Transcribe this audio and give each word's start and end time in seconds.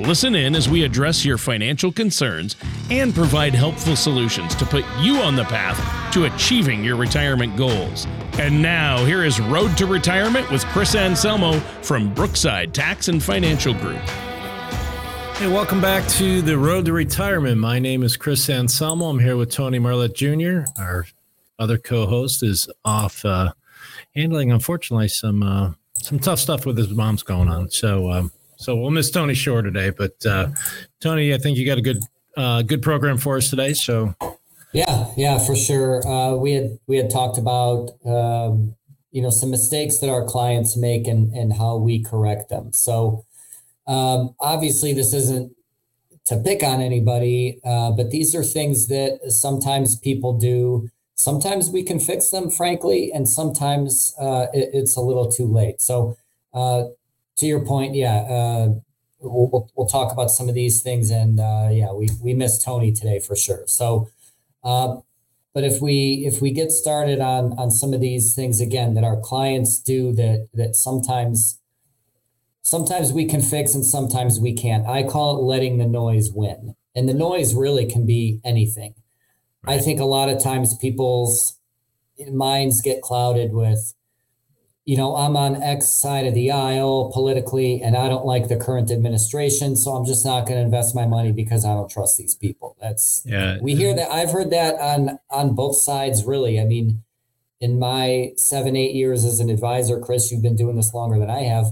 Listen 0.00 0.34
in 0.34 0.54
as 0.54 0.68
we 0.68 0.84
address 0.84 1.24
your 1.24 1.38
financial 1.38 1.90
concerns 1.90 2.54
and 2.90 3.14
provide 3.14 3.54
helpful 3.54 3.96
solutions 3.96 4.54
to 4.56 4.66
put 4.66 4.84
you 5.00 5.16
on 5.16 5.36
the 5.36 5.44
path 5.44 6.12
to 6.12 6.26
achieving 6.26 6.84
your 6.84 6.96
retirement 6.96 7.56
goals. 7.56 8.06
And 8.38 8.60
now, 8.60 9.02
here 9.06 9.24
is 9.24 9.40
Road 9.40 9.74
to 9.78 9.86
Retirement 9.86 10.50
with 10.50 10.66
Chris 10.66 10.94
Anselmo 10.94 11.60
from 11.80 12.12
Brookside 12.12 12.74
Tax 12.74 13.08
and 13.08 13.22
Financial 13.22 13.72
Group. 13.72 14.02
Hey, 15.36 15.48
welcome 15.48 15.80
back 15.80 16.06
to 16.10 16.42
the 16.42 16.58
Road 16.58 16.84
to 16.84 16.92
Retirement. 16.92 17.56
My 17.56 17.78
name 17.78 18.02
is 18.02 18.18
Chris 18.18 18.50
Anselmo. 18.50 19.06
I'm 19.06 19.18
here 19.18 19.38
with 19.38 19.50
Tony 19.50 19.78
Marlette 19.78 20.14
Jr. 20.14 20.70
Our 20.78 21.06
other 21.58 21.78
co-host 21.78 22.42
is 22.42 22.68
off 22.84 23.24
uh, 23.24 23.52
handling, 24.14 24.52
unfortunately, 24.52 25.08
some 25.08 25.42
uh, 25.42 25.72
some 26.02 26.18
tough 26.18 26.38
stuff 26.38 26.66
with 26.66 26.76
his 26.76 26.90
mom's 26.90 27.22
going 27.22 27.48
on. 27.48 27.70
So 27.70 28.10
um, 28.10 28.32
so 28.66 28.74
we'll 28.74 28.90
miss 28.90 29.12
Tony 29.12 29.34
Shore 29.34 29.62
today, 29.62 29.90
but 29.90 30.26
uh, 30.26 30.48
Tony, 30.98 31.32
I 31.32 31.38
think 31.38 31.56
you 31.56 31.64
got 31.64 31.78
a 31.78 31.82
good 31.82 32.02
uh, 32.36 32.62
good 32.62 32.82
program 32.82 33.16
for 33.16 33.36
us 33.36 33.48
today. 33.48 33.72
So 33.74 34.12
yeah, 34.72 35.06
yeah, 35.16 35.38
for 35.38 35.54
sure. 35.54 36.04
Uh, 36.04 36.34
we 36.34 36.50
had 36.50 36.76
we 36.88 36.96
had 36.96 37.08
talked 37.08 37.38
about 37.38 37.90
um, 38.04 38.74
you 39.12 39.22
know 39.22 39.30
some 39.30 39.52
mistakes 39.52 39.98
that 39.98 40.10
our 40.10 40.24
clients 40.24 40.76
make 40.76 41.06
and 41.06 41.32
and 41.32 41.52
how 41.52 41.76
we 41.76 42.02
correct 42.02 42.48
them. 42.48 42.72
So 42.72 43.24
um, 43.86 44.34
obviously, 44.40 44.92
this 44.92 45.14
isn't 45.14 45.54
to 46.24 46.36
pick 46.36 46.64
on 46.64 46.80
anybody, 46.80 47.60
uh, 47.64 47.92
but 47.92 48.10
these 48.10 48.34
are 48.34 48.42
things 48.42 48.88
that 48.88 49.20
sometimes 49.28 49.96
people 49.96 50.36
do. 50.36 50.90
Sometimes 51.14 51.70
we 51.70 51.84
can 51.84 52.00
fix 52.00 52.30
them, 52.30 52.50
frankly, 52.50 53.12
and 53.14 53.28
sometimes 53.28 54.12
uh, 54.20 54.48
it, 54.52 54.70
it's 54.72 54.96
a 54.96 55.00
little 55.00 55.30
too 55.30 55.46
late. 55.46 55.80
So 55.80 56.16
uh, 56.52 56.86
to 57.36 57.46
your 57.46 57.64
point, 57.64 57.94
yeah, 57.94 58.16
uh, 58.16 58.68
we'll, 59.20 59.48
we'll, 59.50 59.70
we'll 59.74 59.86
talk 59.86 60.12
about 60.12 60.30
some 60.30 60.48
of 60.48 60.54
these 60.54 60.82
things, 60.82 61.10
and 61.10 61.38
uh, 61.38 61.68
yeah, 61.70 61.92
we 61.92 62.08
we 62.22 62.34
miss 62.34 62.62
Tony 62.62 62.92
today 62.92 63.18
for 63.18 63.36
sure. 63.36 63.64
So, 63.66 64.08
uh, 64.64 64.96
but 65.52 65.64
if 65.64 65.80
we 65.80 66.24
if 66.26 66.40
we 66.40 66.50
get 66.50 66.72
started 66.72 67.20
on 67.20 67.52
on 67.58 67.70
some 67.70 67.92
of 67.92 68.00
these 68.00 68.34
things 68.34 68.60
again 68.60 68.94
that 68.94 69.04
our 69.04 69.20
clients 69.20 69.78
do 69.78 70.12
that 70.12 70.48
that 70.54 70.76
sometimes 70.76 71.58
sometimes 72.62 73.12
we 73.12 73.26
can 73.26 73.40
fix 73.40 73.74
and 73.74 73.84
sometimes 73.84 74.40
we 74.40 74.52
can't. 74.52 74.86
I 74.86 75.02
call 75.02 75.38
it 75.38 75.42
letting 75.42 75.78
the 75.78 75.86
noise 75.86 76.30
win, 76.32 76.74
and 76.94 77.08
the 77.08 77.14
noise 77.14 77.54
really 77.54 77.86
can 77.86 78.06
be 78.06 78.40
anything. 78.44 78.94
Right. 79.62 79.78
I 79.78 79.82
think 79.82 80.00
a 80.00 80.04
lot 80.04 80.28
of 80.28 80.42
times 80.42 80.76
people's 80.78 81.58
minds 82.30 82.80
get 82.80 83.02
clouded 83.02 83.52
with 83.52 83.94
you 84.86 84.96
know, 84.96 85.16
I'm 85.16 85.36
on 85.36 85.60
X 85.60 86.00
side 86.00 86.26
of 86.26 86.34
the 86.34 86.52
aisle 86.52 87.10
politically, 87.12 87.82
and 87.82 87.96
I 87.96 88.08
don't 88.08 88.24
like 88.24 88.46
the 88.46 88.56
current 88.56 88.92
administration, 88.92 89.74
so 89.74 89.90
I'm 89.90 90.06
just 90.06 90.24
not 90.24 90.46
going 90.46 90.60
to 90.60 90.64
invest 90.64 90.94
my 90.94 91.06
money 91.06 91.32
because 91.32 91.64
I 91.64 91.74
don't 91.74 91.90
trust 91.90 92.16
these 92.18 92.36
people. 92.36 92.76
That's 92.80 93.22
yeah. 93.26 93.58
We 93.60 93.74
hear 93.74 93.94
that. 93.96 94.12
I've 94.12 94.30
heard 94.30 94.50
that 94.50 94.76
on 94.76 95.18
on 95.28 95.56
both 95.56 95.76
sides. 95.76 96.24
Really, 96.24 96.60
I 96.60 96.64
mean, 96.64 97.02
in 97.60 97.80
my 97.80 98.30
seven 98.36 98.76
eight 98.76 98.94
years 98.94 99.24
as 99.24 99.40
an 99.40 99.50
advisor, 99.50 99.98
Chris, 99.98 100.30
you've 100.30 100.42
been 100.42 100.56
doing 100.56 100.76
this 100.76 100.94
longer 100.94 101.18
than 101.18 101.30
I 101.30 101.42
have. 101.42 101.66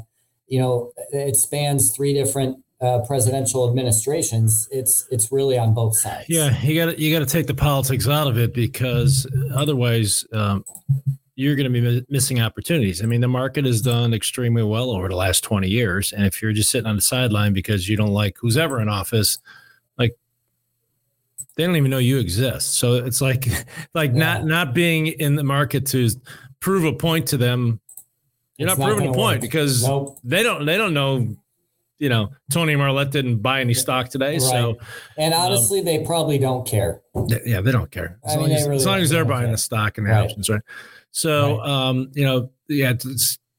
You 0.49 0.59
know, 0.59 0.93
it 1.13 1.37
spans 1.37 1.95
three 1.95 2.15
different 2.15 2.65
uh, 2.81 3.03
presidential 3.07 3.69
administrations. 3.69 4.67
It's 4.73 5.07
it's 5.13 5.31
really 5.31 5.57
on 5.57 5.73
both 5.73 5.97
sides. 5.97 6.27
Yeah, 6.29 6.61
you 6.63 6.85
got 6.85 6.99
you 6.99 7.17
got 7.17 7.25
to 7.25 7.33
take 7.33 7.47
the 7.47 7.55
politics 7.55 8.09
out 8.09 8.27
of 8.27 8.39
it 8.39 8.53
because 8.53 9.25
otherwise. 9.55 10.27
Um, 10.33 10.65
you're 11.37 11.57
going 11.57 11.73
to 11.73 11.81
be 11.81 12.07
missing 12.09 12.41
opportunities. 12.41 13.03
I 13.03 13.07
mean, 13.07 13.21
the 13.21 13.29
market 13.29 13.65
has 13.65 13.81
done 13.81 14.15
extremely 14.15 14.63
well 14.63 14.91
over 14.91 15.09
the 15.09 15.17
last 15.17 15.43
20 15.43 15.69
years. 15.69 16.13
And 16.13 16.25
if 16.25 16.41
you're 16.41 16.53
just 16.53 16.71
sitting 16.71 16.87
on 16.87 16.97
the 16.97 17.03
sideline 17.03 17.53
because 17.53 17.89
you 17.89 17.97
don't 17.97 18.13
like 18.13 18.37
who's 18.39 18.57
ever 18.57 18.81
in 18.81 18.89
office, 18.89 19.39
like 19.99 20.17
they 21.57 21.67
don't 21.67 21.77
even 21.77 21.91
know 21.91 21.99
you 21.99 22.19
exist. 22.19 22.79
So 22.79 22.95
it's 22.95 23.21
like, 23.21 23.49
like 23.95 24.13
yeah. 24.13 24.19
not, 24.19 24.45
not 24.45 24.75
being 24.75 25.09
in 25.09 25.35
the 25.35 25.45
market 25.45 25.87
to 25.89 26.09
prove 26.61 26.85
a 26.85 26.93
point 26.93 27.27
to 27.29 27.37
them. 27.37 27.81
You're 28.57 28.69
it's 28.69 28.79
not, 28.79 28.87
not 28.87 28.95
proving 28.95 29.11
a 29.11 29.13
point 29.13 29.37
work. 29.37 29.41
because 29.41 29.85
nope. 29.85 30.21
they 30.23 30.45
don't, 30.45 30.65
they 30.65 30.77
don't 30.77 30.95
know 30.95 31.35
you 32.01 32.09
know, 32.09 32.29
Tony 32.51 32.75
Marlette 32.75 33.13
didn't 33.13 33.39
buy 33.39 33.61
any 33.61 33.73
stock 33.73 34.09
today. 34.09 34.33
Right. 34.33 34.43
So, 34.43 34.77
and 35.17 35.33
um, 35.33 35.41
honestly, 35.41 35.79
um, 35.79 35.85
they 35.85 36.05
probably 36.05 36.39
don't 36.39 36.67
care. 36.67 37.01
Yeah, 37.47 37.61
they 37.61 37.73
don't 37.73 37.91
care. 37.91 38.19
As 38.25 38.35
I 38.35 38.37
mean, 38.37 38.49
long 38.49 38.53
as, 38.53 38.63
really 38.65 38.77
as, 38.77 38.87
long 38.87 38.99
as 39.01 39.11
they're 39.11 39.25
buying 39.25 39.47
care. 39.47 39.53
the 39.53 39.59
stock 39.59 39.97
and 39.97 40.07
the 40.07 40.11
right. 40.11 40.25
options, 40.25 40.51
right? 40.51 40.61
So, 41.15 41.59
right. 41.59 41.69
um, 41.69 42.11
you 42.15 42.25
know, 42.25 42.51
yeah, 42.69 42.93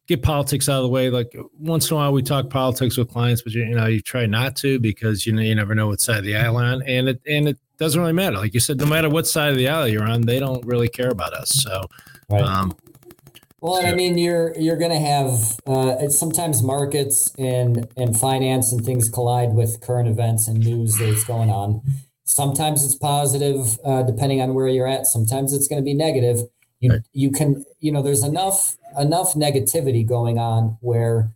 get 0.08 0.22
politics 0.22 0.68
out 0.68 0.80
of 0.80 0.84
the 0.84 0.90
way. 0.90 1.10
Like 1.10 1.34
once 1.58 1.90
in 1.90 1.96
a 1.96 1.98
while, 1.98 2.12
we 2.12 2.22
talk 2.22 2.50
politics 2.50 2.98
with 2.98 3.10
clients, 3.10 3.42
but 3.42 3.54
you, 3.54 3.64
you 3.64 3.76
know, 3.76 3.86
you 3.86 4.02
try 4.02 4.26
not 4.26 4.58
to 4.58 4.78
because 4.78 5.26
you 5.26 5.32
know 5.32 5.42
you 5.42 5.56
never 5.56 5.74
know 5.74 5.88
what 5.88 6.02
side 6.02 6.18
of 6.18 6.26
the 6.26 6.36
aisle 6.36 6.58
on, 6.58 6.82
and 6.84 7.08
it 7.08 7.22
and 7.26 7.48
it 7.48 7.58
doesn't 7.78 8.00
really 8.00 8.12
matter. 8.12 8.36
Like 8.36 8.54
you 8.54 8.60
said, 8.60 8.78
no 8.78 8.86
matter 8.86 9.10
what 9.10 9.26
side 9.26 9.52
of 9.52 9.58
the 9.58 9.70
aisle 9.70 9.88
you're 9.88 10.04
on, 10.04 10.24
they 10.24 10.38
don't 10.38 10.66
really 10.66 10.90
care 10.90 11.10
about 11.10 11.34
us. 11.34 11.50
So, 11.64 11.84
right. 12.30 12.42
um, 12.42 12.76
well, 13.62 13.86
I 13.86 13.96
mean, 13.96 14.18
you're 14.18 14.54
you're 14.60 14.78
going 14.78 14.92
to 14.92 15.00
have 15.00 15.58
uh, 15.66 16.10
sometimes 16.10 16.62
markets 16.62 17.34
and 17.40 17.88
and 17.96 18.20
finance 18.20 18.74
and 18.74 18.86
things 18.86 19.10
collide 19.10 19.54
with 19.54 19.80
current 19.80 20.10
events 20.10 20.50
and 20.50 20.60
news 20.60 20.98
that's 20.98 21.24
going 21.24 21.50
on. 21.50 21.82
Sometimes 22.26 22.84
it's 22.84 22.96
positive, 22.96 23.80
uh, 23.86 24.04
depending 24.04 24.42
on 24.42 24.56
where 24.56 24.68
you're 24.68 24.88
at. 24.88 25.06
Sometimes 25.06 25.54
it's 25.54 25.70
going 25.70 25.82
to 25.82 25.86
be 25.86 25.94
negative 25.94 26.42
you, 26.80 26.92
right. 26.92 27.02
you 27.14 27.32
can 27.32 27.66
you 27.80 27.92
know 27.92 28.02
there's 28.02 28.24
enough 28.24 28.78
enough 29.00 29.34
negativity 29.34 30.08
going 30.08 30.38
on 30.38 30.78
where 30.82 31.32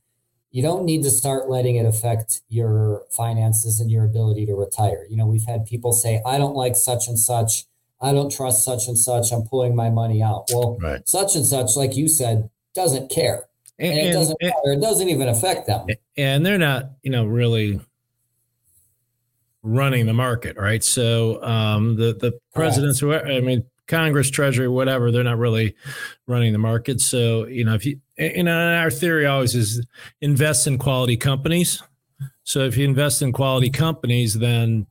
you 0.52 0.64
don't 0.64 0.84
need 0.84 1.04
to 1.04 1.12
start 1.12 1.50
letting 1.50 1.76
it 1.76 1.86
affect 1.86 2.42
your 2.50 3.04
finances 3.12 3.80
and 3.80 3.92
your 3.92 4.04
ability 4.04 4.46
to 4.48 4.56
retire. 4.56 5.06
You 5.10 5.18
know 5.18 5.26
we've 5.26 5.46
had 5.46 5.66
people 5.66 5.94
say 5.94 6.22
i 6.26 6.38
don't 6.38 6.56
like 6.56 6.76
such 6.76 7.08
and 7.08 7.18
such. 7.18 7.66
I 8.02 8.14
don't 8.14 8.32
trust 8.32 8.64
such 8.64 8.88
and 8.88 8.98
such. 8.98 9.32
I'm 9.32 9.44
pulling 9.44 9.76
my 9.76 9.90
money 9.90 10.24
out. 10.24 10.46
Well 10.52 10.78
right. 10.82 11.08
such 11.08 11.36
and 11.36 11.46
such 11.46 11.76
like 11.76 11.96
you 11.96 12.08
said 12.08 12.50
doesn't 12.74 13.10
care. 13.10 13.46
And, 13.78 13.98
and 13.98 14.08
it 14.10 14.12
doesn't 14.12 14.38
and, 14.42 14.50
matter. 14.50 14.74
it 14.74 14.82
doesn't 14.82 15.08
even 15.08 15.30
affect 15.30 15.68
them. 15.68 15.88
And 16.18 16.46
they're 16.46 16.58
not 16.58 16.92
you 17.02 17.12
know 17.12 17.26
really 17.26 17.80
running 19.62 20.06
the 20.06 20.14
market 20.14 20.58
right? 20.58 20.84
So 20.84 21.42
um 21.44 21.96
the 21.96 22.14
the 22.14 22.40
presidents 22.54 23.00
who 23.00 23.14
i 23.14 23.40
mean 23.40 23.64
Congress, 23.90 24.30
Treasury, 24.30 24.68
whatever, 24.70 25.12
they're 25.12 25.24
not 25.24 25.40
really 25.40 25.76
running 26.28 26.54
the 26.54 26.60
market. 26.60 27.02
So, 27.02 27.48
you 27.48 27.66
know, 27.66 27.74
if 27.74 27.86
you, 27.86 28.00
you 28.18 28.44
know, 28.44 28.76
our 28.76 28.92
theory 28.92 29.26
always 29.26 29.56
is 29.56 29.86
invest 30.22 30.68
in 30.68 30.78
quality 30.78 31.18
companies. 31.18 31.84
So 32.44 32.62
if 32.62 32.78
you 32.78 32.86
invest 32.86 33.22
in 33.22 33.34
quality 33.34 33.70
companies, 33.70 34.36
then 34.36 34.86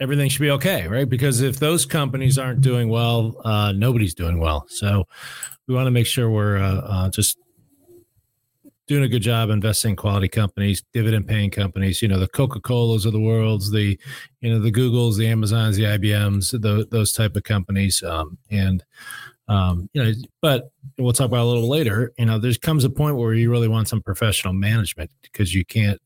everything 0.00 0.30
should 0.30 0.40
be 0.40 0.50
okay, 0.52 0.86
right? 0.86 1.08
Because 1.08 1.42
if 1.42 1.58
those 1.58 1.84
companies 1.84 2.38
aren't 2.38 2.60
doing 2.60 2.88
well, 2.88 3.36
uh, 3.44 3.72
nobody's 3.72 4.14
doing 4.14 4.38
well. 4.38 4.64
So 4.68 5.04
we 5.66 5.74
want 5.74 5.88
to 5.88 5.90
make 5.90 6.06
sure 6.06 6.30
we're 6.30 6.58
uh, 6.58 6.80
uh, 6.80 7.10
just 7.10 7.38
doing 8.90 9.04
a 9.04 9.08
good 9.08 9.22
job 9.22 9.50
investing 9.50 9.90
in 9.90 9.96
quality 9.96 10.26
companies, 10.26 10.82
dividend 10.92 11.28
paying 11.28 11.48
companies, 11.48 12.02
you 12.02 12.08
know, 12.08 12.18
the 12.18 12.26
Coca-Colas 12.26 13.04
of 13.04 13.12
the 13.12 13.20
worlds, 13.20 13.70
the, 13.70 13.96
you 14.40 14.50
know, 14.50 14.58
the 14.58 14.72
Googles, 14.72 15.16
the 15.16 15.28
Amazons, 15.28 15.76
the 15.76 15.84
IBMs, 15.84 16.50
the, 16.50 16.84
those 16.90 17.12
type 17.12 17.36
of 17.36 17.44
companies. 17.44 18.02
Um, 18.02 18.36
and, 18.50 18.82
um, 19.46 19.88
you 19.92 20.02
know, 20.02 20.12
but 20.42 20.72
we'll 20.98 21.12
talk 21.12 21.28
about 21.28 21.44
a 21.44 21.46
little 21.46 21.68
later, 21.68 22.12
you 22.18 22.24
know, 22.24 22.40
there 22.40 22.52
comes 22.54 22.82
a 22.82 22.90
point 22.90 23.14
where 23.14 23.32
you 23.32 23.48
really 23.48 23.68
want 23.68 23.86
some 23.86 24.02
professional 24.02 24.54
management 24.54 25.12
because 25.22 25.54
you 25.54 25.64
can't, 25.64 26.00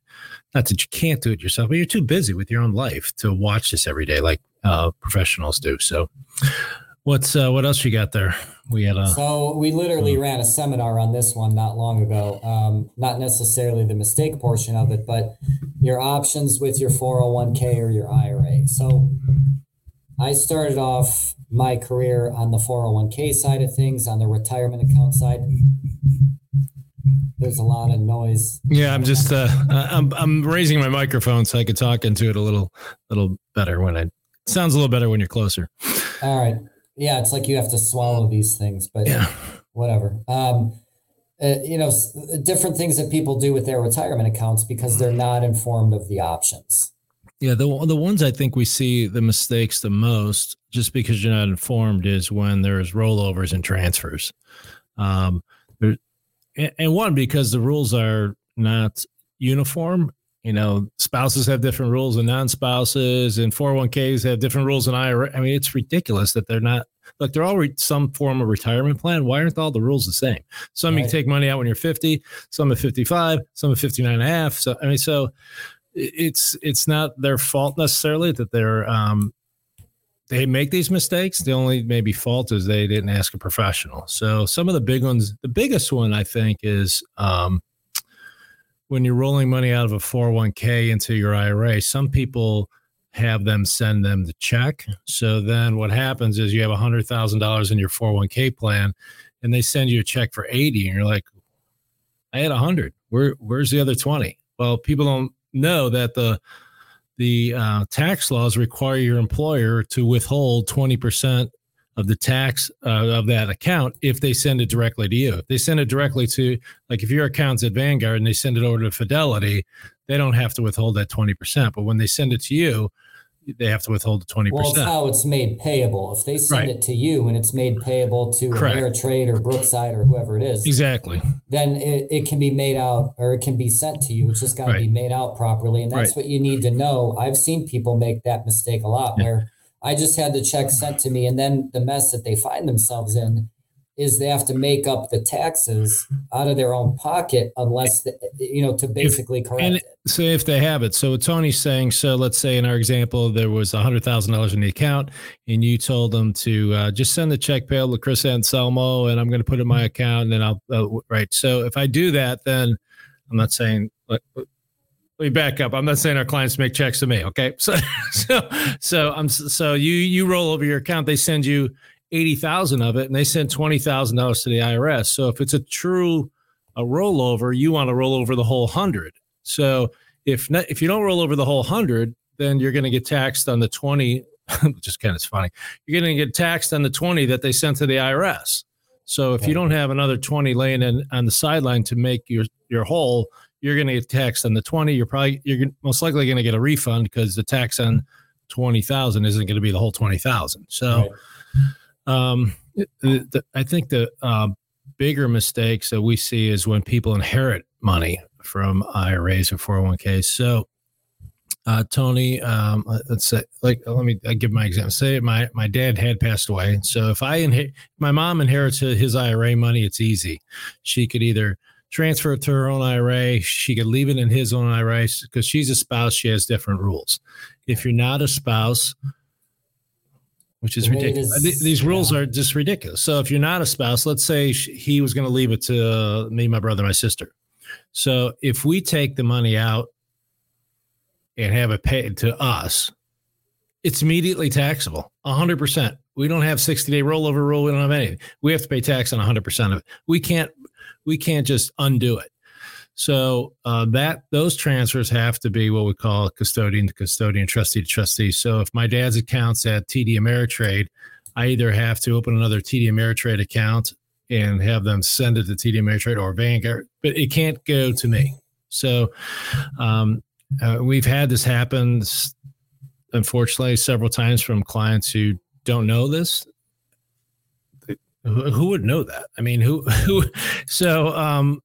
not 0.54 0.66
that 0.66 0.82
you 0.82 0.88
can't 0.90 1.22
do 1.22 1.32
it 1.32 1.42
yourself, 1.42 1.70
but 1.70 1.78
you're 1.78 1.86
too 1.86 2.02
busy 2.02 2.34
with 2.34 2.50
your 2.50 2.60
own 2.60 2.74
life 2.74 3.16
to 3.16 3.32
watch 3.32 3.70
this 3.70 3.86
every 3.86 4.04
day 4.04 4.20
like 4.20 4.42
uh, 4.62 4.90
professionals 5.00 5.58
do. 5.58 5.78
So, 5.78 6.10
What's 7.04 7.36
uh, 7.36 7.52
what 7.52 7.66
else 7.66 7.84
you 7.84 7.90
got 7.90 8.12
there? 8.12 8.34
We 8.70 8.84
had 8.84 8.96
a 8.96 9.08
so 9.08 9.54
we 9.56 9.72
literally 9.72 10.16
ran 10.16 10.40
a 10.40 10.44
seminar 10.44 10.98
on 10.98 11.12
this 11.12 11.34
one 11.34 11.54
not 11.54 11.76
long 11.76 12.02
ago. 12.02 12.40
Um, 12.42 12.90
not 12.96 13.18
necessarily 13.20 13.84
the 13.84 13.94
mistake 13.94 14.40
portion 14.40 14.74
of 14.74 14.90
it, 14.90 15.06
but 15.06 15.36
your 15.82 16.00
options 16.00 16.60
with 16.60 16.80
your 16.80 16.88
401k 16.88 17.76
or 17.76 17.90
your 17.90 18.10
IRA. 18.10 18.66
So 18.66 19.10
I 20.18 20.32
started 20.32 20.78
off 20.78 21.34
my 21.50 21.76
career 21.76 22.30
on 22.30 22.52
the 22.52 22.58
401k 22.58 23.34
side 23.34 23.60
of 23.60 23.74
things, 23.74 24.08
on 24.08 24.18
the 24.18 24.26
retirement 24.26 24.90
account 24.90 25.12
side. 25.14 25.40
There's 27.38 27.58
a 27.58 27.62
lot 27.62 27.90
of 27.90 28.00
noise. 28.00 28.62
Yeah, 28.64 28.94
I'm 28.94 29.04
just 29.04 29.30
uh, 29.30 29.48
I'm 29.68 30.10
I'm 30.14 30.42
raising 30.42 30.80
my 30.80 30.88
microphone 30.88 31.44
so 31.44 31.58
I 31.58 31.64
could 31.64 31.76
talk 31.76 32.06
into 32.06 32.30
it 32.30 32.36
a 32.36 32.40
little 32.40 32.72
little 33.10 33.36
better 33.54 33.82
when 33.82 33.94
I 33.94 34.10
sounds 34.46 34.72
a 34.72 34.78
little 34.78 34.90
better 34.90 35.10
when 35.10 35.20
you're 35.20 35.28
closer. 35.28 35.68
All 36.22 36.38
right. 36.42 36.56
Yeah, 36.96 37.18
it's 37.18 37.32
like 37.32 37.48
you 37.48 37.56
have 37.56 37.70
to 37.70 37.78
swallow 37.78 38.28
these 38.28 38.56
things, 38.56 38.88
but 38.88 39.06
Yeah. 39.06 39.26
whatever. 39.72 40.20
Um, 40.28 40.72
uh, 41.42 41.56
you 41.64 41.76
know, 41.76 41.88
s- 41.88 42.12
different 42.44 42.76
things 42.76 42.96
that 42.96 43.10
people 43.10 43.38
do 43.40 43.52
with 43.52 43.66
their 43.66 43.80
retirement 43.80 44.28
accounts 44.28 44.62
because 44.64 44.98
they're 44.98 45.12
not 45.12 45.42
informed 45.42 45.92
of 45.92 46.08
the 46.08 46.20
options. 46.20 46.92
Yeah, 47.40 47.54
the 47.54 47.66
the 47.84 47.96
ones 47.96 48.22
I 48.22 48.30
think 48.30 48.54
we 48.56 48.64
see 48.64 49.06
the 49.08 49.20
mistakes 49.20 49.80
the 49.80 49.90
most, 49.90 50.56
just 50.70 50.92
because 50.92 51.22
you're 51.22 51.34
not 51.34 51.48
informed, 51.48 52.06
is 52.06 52.30
when 52.30 52.62
there's 52.62 52.92
rollovers 52.92 53.52
and 53.52 53.62
transfers. 53.64 54.32
Um, 54.96 55.42
there, 55.80 55.96
and, 56.56 56.72
and 56.78 56.94
one 56.94 57.14
because 57.14 57.50
the 57.50 57.60
rules 57.60 57.92
are 57.92 58.36
not 58.56 59.04
uniform. 59.40 60.12
You 60.44 60.52
know, 60.52 60.88
spouses 60.98 61.46
have 61.46 61.62
different 61.62 61.90
rules 61.90 62.16
than 62.16 62.26
non-spouses, 62.26 63.38
and 63.38 63.52
401ks 63.52 64.24
have 64.24 64.40
different 64.40 64.66
rules 64.66 64.84
than 64.84 64.94
IRA. 64.94 65.34
I 65.34 65.40
mean, 65.40 65.54
it's 65.54 65.74
ridiculous 65.74 66.32
that 66.34 66.46
they're 66.46 66.60
not. 66.60 66.86
Look, 67.18 67.32
they're 67.32 67.42
all 67.42 67.56
re- 67.56 67.74
some 67.76 68.12
form 68.12 68.40
of 68.40 68.48
retirement 68.48 69.00
plan. 69.00 69.24
Why 69.24 69.40
aren't 69.40 69.58
all 69.58 69.70
the 69.70 69.80
rules 69.80 70.06
the 70.06 70.12
same? 70.12 70.40
Some 70.74 70.96
you 70.96 71.04
can 71.04 71.10
take 71.10 71.26
money 71.26 71.48
out 71.48 71.58
when 71.58 71.66
you're 71.66 71.76
50, 71.76 72.22
some 72.50 72.70
at 72.72 72.78
55, 72.78 73.40
some 73.54 73.72
at 73.72 73.78
59 73.78 74.12
and 74.12 74.22
a 74.22 74.26
half. 74.26 74.54
So 74.54 74.76
I 74.82 74.86
mean, 74.86 74.98
so 74.98 75.30
it's 75.94 76.56
it's 76.60 76.88
not 76.88 77.18
their 77.20 77.38
fault 77.38 77.78
necessarily 77.78 78.32
that 78.32 78.50
they're 78.50 78.88
um 78.88 79.32
they 80.28 80.46
make 80.46 80.70
these 80.70 80.90
mistakes 80.90 81.42
the 81.42 81.52
only 81.52 81.82
maybe 81.82 82.12
fault 82.12 82.50
is 82.50 82.66
they 82.66 82.86
didn't 82.86 83.10
ask 83.10 83.34
a 83.34 83.38
professional 83.38 84.04
so 84.06 84.44
some 84.46 84.68
of 84.68 84.74
the 84.74 84.80
big 84.80 85.04
ones 85.04 85.34
the 85.42 85.48
biggest 85.48 85.92
one 85.92 86.12
i 86.12 86.24
think 86.24 86.58
is 86.62 87.02
um 87.16 87.60
when 88.94 89.04
you're 89.04 89.14
rolling 89.14 89.50
money 89.50 89.72
out 89.72 89.84
of 89.84 89.92
a 89.92 89.98
401k 89.98 90.90
into 90.90 91.14
your 91.14 91.34
ira 91.34 91.80
some 91.80 92.08
people 92.08 92.70
have 93.10 93.44
them 93.44 93.64
send 93.64 94.04
them 94.04 94.24
the 94.24 94.32
check. 94.34 94.86
So 95.04 95.40
then 95.40 95.76
what 95.76 95.90
happens 95.90 96.38
is 96.38 96.54
you 96.54 96.62
have 96.62 96.70
a 96.70 96.76
hundred 96.76 97.04
thousand 97.04 97.40
dollars 97.40 97.72
in 97.72 97.78
your 97.78 97.88
401k 97.88 98.56
plan 98.56 98.94
and 99.42 99.52
they 99.52 99.62
send 99.62 99.90
you 99.90 99.98
a 99.98 100.04
check 100.04 100.32
for 100.32 100.46
80 100.48 100.86
and 100.86 100.96
you're 100.96 101.04
like 101.04 101.24
i 102.32 102.38
had 102.38 102.52
a 102.52 102.56
hundred. 102.56 102.94
Where 103.08 103.34
where's 103.40 103.72
the 103.72 103.80
other 103.80 103.96
20 103.96 104.38
well 104.60 104.78
people 104.78 105.06
don't 105.06 105.32
know 105.52 105.88
that 105.88 106.14
the 106.14 106.40
the 107.16 107.54
uh, 107.54 107.86
tax 107.90 108.30
laws 108.30 108.56
require 108.56 108.98
your 108.98 109.18
employer 109.18 109.82
to 109.82 110.06
withhold 110.06 110.68
20% 110.68 111.50
of 111.96 112.06
the 112.06 112.16
tax 112.16 112.70
uh, 112.84 112.88
of 112.88 113.26
that 113.26 113.48
account 113.50 113.94
if 114.02 114.20
they 114.20 114.32
send 114.32 114.60
it 114.60 114.68
directly 114.68 115.08
to 115.08 115.14
you. 115.14 115.34
If 115.34 115.46
they 115.48 115.58
send 115.58 115.78
it 115.80 115.88
directly 115.88 116.26
to, 116.28 116.58
like 116.90 117.02
if 117.02 117.10
your 117.10 117.26
account's 117.26 117.62
at 117.62 117.72
Vanguard 117.72 118.16
and 118.16 118.26
they 118.26 118.32
send 118.32 118.56
it 118.56 118.64
over 118.64 118.80
to 118.82 118.90
Fidelity, 118.90 119.64
they 120.08 120.16
don't 120.16 120.32
have 120.34 120.54
to 120.54 120.62
withhold 120.62 120.96
that 120.96 121.08
20%. 121.08 121.72
But 121.72 121.82
when 121.82 121.96
they 121.98 122.06
send 122.06 122.32
it 122.32 122.42
to 122.42 122.54
you, 122.54 122.90
they 123.58 123.66
have 123.66 123.82
to 123.82 123.90
withhold 123.90 124.22
the 124.22 124.26
20%. 124.34 124.52
Well, 124.52 124.70
it's 124.70 124.78
how 124.80 125.06
it's 125.06 125.24
made 125.26 125.58
payable. 125.58 126.16
If 126.18 126.24
they 126.24 126.38
send 126.38 126.60
Right. 126.66 126.76
it 126.76 126.80
to 126.82 126.94
you 126.94 127.28
and 127.28 127.36
it's 127.36 127.52
made 127.52 127.78
payable 127.82 128.32
to 128.32 128.48
Correct. 128.50 128.76
Ameritrade 128.76 129.28
or 129.28 129.38
Brookside 129.38 129.94
or 129.94 130.04
whoever 130.04 130.38
it 130.38 130.42
is, 130.42 130.64
exactly. 130.64 131.20
then 131.50 131.76
it, 131.76 132.06
it 132.10 132.26
can 132.26 132.38
be 132.38 132.50
made 132.50 132.76
out 132.76 133.12
or 133.18 133.34
it 133.34 133.40
can 133.42 133.56
be 133.58 133.68
sent 133.68 134.00
to 134.02 134.14
you. 134.14 134.30
It's 134.30 134.40
just 134.40 134.56
got 134.56 134.72
to 134.72 134.78
be 134.78 134.88
made 134.88 135.12
out 135.12 135.36
properly. 135.36 135.82
And 135.82 135.92
that's 135.92 136.16
what 136.16 136.24
you 136.24 136.40
need 136.40 136.62
to 136.62 136.70
know. 136.70 137.16
I've 137.18 137.36
seen 137.36 137.68
people 137.68 137.98
make 137.98 138.22
that 138.24 138.46
mistake 138.46 138.82
a 138.82 138.88
lot 138.88 139.14
Yeah. 139.18 139.24
where 139.24 139.50
I 139.84 139.94
just 139.94 140.16
had 140.18 140.32
the 140.32 140.42
check 140.42 140.70
sent 140.70 140.98
to 141.00 141.10
me. 141.10 141.26
And 141.26 141.38
then 141.38 141.70
the 141.72 141.80
mess 141.80 142.10
that 142.10 142.24
they 142.24 142.34
find 142.34 142.66
themselves 142.66 143.14
in 143.14 143.50
is 143.96 144.18
they 144.18 144.26
have 144.26 144.44
to 144.46 144.54
make 144.54 144.88
up 144.88 145.10
the 145.10 145.20
taxes 145.20 146.08
out 146.32 146.48
of 146.48 146.56
their 146.56 146.74
own 146.74 146.96
pocket 146.96 147.52
unless, 147.56 148.02
the, 148.02 148.12
you 148.40 148.60
know, 148.60 148.76
to 148.76 148.88
basically 148.88 149.40
correct 149.42 149.62
and- 149.62 149.76
it. 149.76 149.84
So 150.06 150.20
if 150.22 150.44
they 150.44 150.58
have 150.58 150.82
it, 150.82 150.94
so 150.94 151.12
what 151.12 151.22
Tony's 151.22 151.58
saying, 151.58 151.92
so 151.92 152.14
let's 152.14 152.36
say 152.36 152.58
in 152.58 152.66
our 152.66 152.76
example, 152.76 153.30
there 153.30 153.48
was 153.48 153.72
a 153.72 153.80
hundred 153.80 154.04
thousand 154.04 154.34
dollars 154.34 154.52
in 154.52 154.60
the 154.60 154.68
account, 154.68 155.10
and 155.48 155.64
you 155.64 155.78
told 155.78 156.12
them 156.12 156.34
to 156.34 156.74
uh, 156.74 156.90
just 156.90 157.14
send 157.14 157.32
the 157.32 157.38
check 157.38 157.66
payable 157.68 157.94
to 157.94 157.98
Chris 157.98 158.26
Anselmo, 158.26 159.06
and 159.06 159.18
I'm 159.18 159.28
going 159.28 159.40
to 159.40 159.44
put 159.44 159.60
it 159.60 159.62
in 159.62 159.68
my 159.68 159.84
account, 159.84 160.24
and 160.24 160.32
then 160.32 160.42
I'll 160.42 160.60
uh, 160.70 160.86
right. 161.08 161.32
So 161.32 161.64
if 161.64 161.78
I 161.78 161.86
do 161.86 162.10
that, 162.10 162.44
then 162.44 162.76
I'm 163.30 163.36
not 163.38 163.50
saying. 163.52 163.90
Let, 165.18 165.26
me 165.26 165.30
back 165.30 165.60
up. 165.60 165.74
I'm 165.74 165.84
not 165.84 165.98
saying 165.98 166.16
our 166.16 166.24
clients 166.24 166.58
make 166.58 166.74
checks 166.74 167.00
to 167.00 167.06
me. 167.06 167.24
Okay, 167.24 167.54
so 167.58 167.76
so 168.10 168.48
so 168.80 169.12
I'm 169.12 169.28
so 169.28 169.74
you 169.74 169.92
you 169.92 170.26
roll 170.26 170.50
over 170.50 170.64
your 170.64 170.78
account, 170.78 171.06
they 171.06 171.16
send 171.16 171.46
you 171.46 171.70
eighty 172.12 172.34
thousand 172.34 172.82
of 172.82 172.96
it, 172.96 173.06
and 173.06 173.14
they 173.14 173.24
send 173.24 173.50
twenty 173.50 173.78
thousand 173.78 174.16
dollars 174.16 174.42
to 174.42 174.50
the 174.50 174.58
IRS. 174.58 175.06
So 175.06 175.28
if 175.28 175.40
it's 175.40 175.54
a 175.54 175.60
true 175.60 176.30
a 176.76 176.82
rollover, 176.82 177.56
you 177.56 177.72
want 177.72 177.88
to 177.88 177.94
roll 177.94 178.14
over 178.14 178.34
the 178.34 178.44
whole 178.44 178.66
hundred. 178.66 179.14
So 179.42 179.90
if 180.26 180.50
not, 180.50 180.64
if 180.68 180.82
you 180.82 180.88
don't 180.88 181.02
roll 181.02 181.20
over 181.20 181.36
the 181.36 181.44
whole 181.44 181.62
hundred, 181.62 182.14
then 182.38 182.58
you're 182.58 182.72
going 182.72 182.84
to 182.84 182.90
get 182.90 183.06
taxed 183.06 183.48
on 183.48 183.60
the 183.60 183.68
twenty. 183.68 184.24
which 184.62 184.86
is 184.86 184.98
kind 184.98 185.16
of 185.16 185.22
funny. 185.22 185.48
You're 185.86 186.00
going 186.02 186.16
to 186.16 186.24
get 186.24 186.34
taxed 186.34 186.74
on 186.74 186.82
the 186.82 186.90
twenty 186.90 187.24
that 187.26 187.40
they 187.40 187.52
sent 187.52 187.78
to 187.78 187.86
the 187.86 187.96
IRS. 187.96 188.64
So 189.06 189.34
if 189.34 189.46
you 189.46 189.54
don't 189.54 189.70
have 189.70 189.90
another 189.90 190.16
twenty 190.16 190.54
laying 190.54 190.82
in 190.82 191.02
on 191.12 191.24
the 191.24 191.30
sideline 191.30 191.82
to 191.84 191.96
make 191.96 192.22
your 192.28 192.44
your 192.68 192.84
whole, 192.84 193.28
you're 193.64 193.76
going 193.76 193.86
to 193.86 193.94
get 193.94 194.10
taxed 194.10 194.44
on 194.44 194.52
the 194.52 194.60
twenty. 194.60 194.92
You're 194.94 195.06
probably 195.06 195.40
you're 195.44 195.68
most 195.82 196.02
likely 196.02 196.26
going 196.26 196.36
to 196.36 196.42
get 196.42 196.52
a 196.54 196.60
refund 196.60 197.04
because 197.04 197.34
the 197.34 197.42
tax 197.42 197.80
on 197.80 198.04
twenty 198.48 198.82
thousand 198.82 199.24
isn't 199.24 199.46
going 199.46 199.54
to 199.54 199.60
be 199.62 199.70
the 199.70 199.78
whole 199.78 199.90
twenty 199.92 200.18
thousand. 200.18 200.66
So 200.68 201.08
Right. 201.56 202.14
um, 202.14 202.54
the, 202.76 202.86
the, 203.00 203.42
I 203.54 203.62
think 203.62 203.88
the 203.88 204.10
um, 204.20 204.56
bigger 204.98 205.28
mistakes 205.28 205.88
that 205.90 206.02
we 206.02 206.16
see 206.16 206.50
is 206.50 206.66
when 206.66 206.82
people 206.82 207.14
inherit 207.14 207.64
money 207.80 208.20
from 208.42 208.84
IRAs 208.94 209.50
or 209.50 209.56
401ks. 209.56 210.24
So, 210.26 210.68
uh, 211.66 211.84
Tony, 211.90 212.42
um, 212.42 212.84
let- 212.86 213.08
let's 213.08 213.24
say, 213.24 213.42
like, 213.62 213.80
let 213.86 214.04
me 214.04 214.20
I 214.26 214.34
give 214.34 214.52
my 214.52 214.66
example. 214.66 214.90
Say 214.90 215.18
my 215.20 215.48
my 215.54 215.68
dad 215.68 215.96
had 215.96 216.20
passed 216.20 216.50
away. 216.50 216.78
So 216.82 217.08
if 217.08 217.22
I 217.22 217.36
inherit, 217.36 217.72
my 217.98 218.12
mom 218.12 218.42
inherits 218.42 218.80
his 218.80 219.16
IRA 219.16 219.56
money, 219.56 219.84
it's 219.86 220.00
easy. 220.02 220.42
She 220.82 221.06
could 221.06 221.22
either 221.22 221.56
transfer 221.90 222.32
it 222.32 222.42
to 222.42 222.50
her 222.52 222.68
own 222.68 222.82
IRA. 222.82 223.40
She 223.40 223.74
could 223.76 223.86
leave 223.86 224.08
it 224.08 224.18
in 224.18 224.28
his 224.28 224.52
own 224.52 224.70
IRA 224.70 225.06
because 225.22 225.46
she's 225.46 225.70
a 225.70 225.74
spouse. 225.74 226.14
She 226.14 226.28
has 226.28 226.46
different 226.46 226.80
rules. 226.80 227.20
If 227.66 227.84
you're 227.84 227.94
not 227.94 228.20
a 228.20 228.28
spouse, 228.28 228.94
which 230.60 230.76
is 230.78 230.88
ridiculous. 230.88 231.30
is- 231.44 231.60
These 231.60 231.82
rules 231.82 232.10
yeah. 232.10 232.20
are 232.20 232.26
just 232.26 232.54
ridiculous. 232.54 233.02
So 233.02 233.20
if 233.20 233.30
you're 233.30 233.38
not 233.38 233.60
a 233.60 233.66
spouse, 233.66 234.06
let's 234.06 234.24
say 234.24 234.50
he 234.52 235.02
was 235.02 235.12
going 235.12 235.26
to 235.26 235.32
leave 235.32 235.52
it 235.52 235.60
to 235.64 235.92
uh, 235.92 236.28
me, 236.30 236.48
my 236.48 236.58
brother, 236.58 236.82
my 236.82 236.92
sister. 236.92 237.32
So 237.92 238.32
if 238.42 238.64
we 238.64 238.80
take 238.80 239.14
the 239.16 239.22
money 239.24 239.56
out 239.56 239.88
and 241.36 241.52
have 241.52 241.70
it 241.70 241.82
paid 241.82 242.16
to 242.18 242.34
us, 242.40 242.90
it's 243.82 244.00
immediately 244.00 244.48
taxable, 244.48 245.12
100%. 245.26 245.98
We 246.16 246.28
don't 246.28 246.40
have 246.42 246.58
60 246.60 246.90
day 246.90 247.02
rollover 247.02 247.46
rule. 247.46 247.64
We 247.64 247.70
don't 247.72 247.82
have 247.82 247.90
anything. 247.90 248.18
We 248.40 248.52
have 248.52 248.62
to 248.62 248.68
pay 248.68 248.80
tax 248.80 249.12
on 249.12 249.20
100% 249.20 249.72
of 249.72 249.78
it. 249.78 249.84
We 250.06 250.18
can't, 250.18 250.50
we 251.04 251.18
can't 251.18 251.46
just 251.46 251.72
undo 251.78 252.18
it. 252.18 252.30
So 252.94 253.54
uh, 253.64 253.86
that 253.90 254.22
those 254.30 254.56
transfers 254.56 255.10
have 255.10 255.40
to 255.40 255.50
be 255.50 255.68
what 255.70 255.84
we 255.84 255.94
call 255.94 256.30
custodian 256.30 256.86
to 256.86 256.94
custodian, 256.94 257.46
trustee 257.46 257.80
to 257.80 257.86
trustee. 257.86 258.30
So 258.30 258.60
if 258.60 258.68
my 258.72 258.86
dad's 258.86 259.16
account's 259.16 259.66
at 259.66 259.88
TD 259.88 260.16
Ameritrade, 260.16 260.86
I 261.36 261.46
either 261.48 261.72
have 261.72 261.98
to 262.00 262.12
open 262.12 262.36
another 262.36 262.60
TD 262.60 262.84
Ameritrade 262.84 263.40
account 263.40 263.92
and 264.30 264.62
have 264.62 264.84
them 264.84 265.02
send 265.02 265.36
it 265.36 265.46
to 265.46 265.52
TD 265.52 265.74
Ameritrade 265.74 266.20
or 266.20 266.32
Vanguard, 266.32 266.86
but 267.02 267.16
it 267.16 267.30
can't 267.30 267.62
go 267.64 267.92
to 267.92 268.08
me. 268.08 268.36
So 268.68 269.12
um, 269.78 270.22
uh, 270.62 270.78
we've 270.80 271.04
had 271.04 271.28
this 271.28 271.44
happen, 271.44 272.02
unfortunately, 273.12 273.76
several 273.76 274.08
times 274.08 274.40
from 274.40 274.62
clients 274.62 275.10
who 275.10 275.34
don't 275.64 275.86
know 275.86 276.08
this. 276.08 276.46
Who, 278.24 278.68
would 278.68 278.84
know 278.84 279.02
that? 279.02 279.26
I 279.38 279.42
mean, 279.42 279.60
who, 279.60 279.82
who, 280.06 280.24
so, 280.66 281.08
um, 281.08 281.62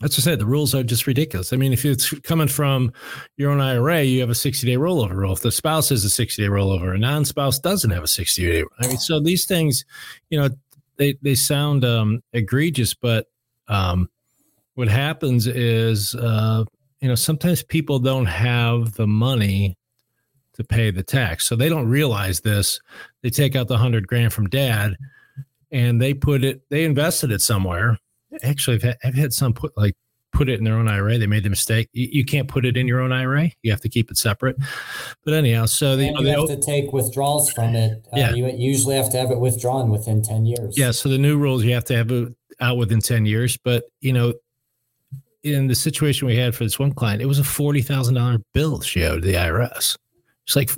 that's 0.00 0.18
I 0.18 0.22
said. 0.22 0.40
The 0.40 0.46
rules 0.46 0.74
are 0.74 0.82
just 0.82 1.06
ridiculous. 1.06 1.52
I 1.52 1.56
mean, 1.56 1.72
if 1.72 1.84
it's 1.84 2.10
coming 2.20 2.48
from 2.48 2.92
your 3.36 3.52
own 3.52 3.60
IRA, 3.60 4.02
you 4.02 4.20
have 4.20 4.30
a 4.30 4.34
60 4.34 4.66
day 4.66 4.76
rollover 4.76 5.12
rule. 5.12 5.32
If 5.32 5.40
the 5.40 5.52
spouse 5.52 5.90
has 5.90 6.04
a 6.04 6.10
60 6.10 6.42
day 6.42 6.48
rollover, 6.48 6.94
a 6.94 6.98
non 6.98 7.24
spouse 7.24 7.60
doesn't 7.60 7.90
have 7.90 8.02
a 8.02 8.08
60 8.08 8.44
day. 8.44 8.64
I 8.80 8.88
mean, 8.88 8.98
so 8.98 9.20
these 9.20 9.44
things, 9.44 9.84
you 10.28 10.40
know, 10.40 10.48
they, 10.96 11.16
they 11.22 11.36
sound 11.36 11.84
um, 11.84 12.20
egregious, 12.32 12.94
but 12.94 13.28
um, 13.68 14.10
what 14.74 14.88
happens 14.88 15.46
is, 15.46 16.16
uh, 16.16 16.64
you 17.00 17.08
know, 17.08 17.14
sometimes 17.14 17.62
people 17.62 18.00
don't 18.00 18.26
have 18.26 18.94
the 18.94 19.06
money 19.06 19.76
to 20.54 20.64
pay 20.64 20.90
the 20.90 21.02
tax. 21.02 21.46
So 21.46 21.54
they 21.54 21.68
don't 21.68 21.88
realize 21.88 22.40
this. 22.40 22.80
They 23.22 23.30
take 23.30 23.54
out 23.54 23.68
the 23.68 23.78
hundred 23.78 24.08
grand 24.08 24.32
from 24.32 24.48
dad 24.48 24.96
and 25.72 26.00
they 26.00 26.14
put 26.14 26.44
it, 26.44 26.62
they 26.70 26.84
invested 26.84 27.32
it 27.32 27.40
somewhere. 27.40 27.98
Actually, 28.42 28.76
I've 28.76 28.82
had, 28.82 28.98
I've 29.04 29.14
had 29.14 29.32
some 29.32 29.52
put 29.52 29.76
like 29.76 29.94
put 30.32 30.48
it 30.48 30.58
in 30.58 30.64
their 30.64 30.74
own 30.74 30.88
IRA. 30.88 31.18
They 31.18 31.26
made 31.26 31.44
the 31.44 31.50
mistake. 31.50 31.88
You, 31.92 32.08
you 32.10 32.24
can't 32.24 32.48
put 32.48 32.64
it 32.64 32.76
in 32.76 32.88
your 32.88 33.00
own 33.00 33.12
IRA. 33.12 33.50
You 33.62 33.70
have 33.70 33.80
to 33.82 33.88
keep 33.88 34.10
it 34.10 34.16
separate. 34.16 34.56
But 35.24 35.34
anyhow, 35.34 35.66
so 35.66 35.96
the, 35.96 36.06
you 36.06 36.18
you 36.18 36.26
have 36.28 36.48
they, 36.48 36.56
to 36.56 36.60
take 36.60 36.92
withdrawals 36.92 37.52
from 37.52 37.74
it. 37.74 38.04
Uh, 38.12 38.16
Yeah. 38.16 38.34
You 38.34 38.48
usually 38.48 38.96
have 38.96 39.10
to 39.10 39.18
have 39.18 39.30
it 39.30 39.38
withdrawn 39.38 39.90
within 39.90 40.22
10 40.22 40.46
years. 40.46 40.76
yeah. 40.76 40.90
So 40.90 41.08
the 41.08 41.18
new 41.18 41.38
rules, 41.38 41.64
you 41.64 41.74
have 41.74 41.84
to 41.86 41.96
have 41.96 42.10
it 42.10 42.34
out 42.60 42.76
within 42.78 43.00
10 43.00 43.26
years. 43.26 43.58
But, 43.58 43.84
you 44.00 44.12
know, 44.12 44.32
in 45.42 45.66
the 45.66 45.74
situation 45.74 46.26
we 46.26 46.36
had 46.36 46.54
for 46.54 46.64
this 46.64 46.78
one 46.78 46.92
client, 46.92 47.20
it 47.20 47.26
was 47.26 47.38
a 47.38 47.42
$40,000 47.42 48.42
bill 48.54 48.80
she 48.80 49.04
owed 49.04 49.22
the 49.22 49.34
IRS. 49.34 49.96
It's 50.46 50.56
like, 50.56 50.70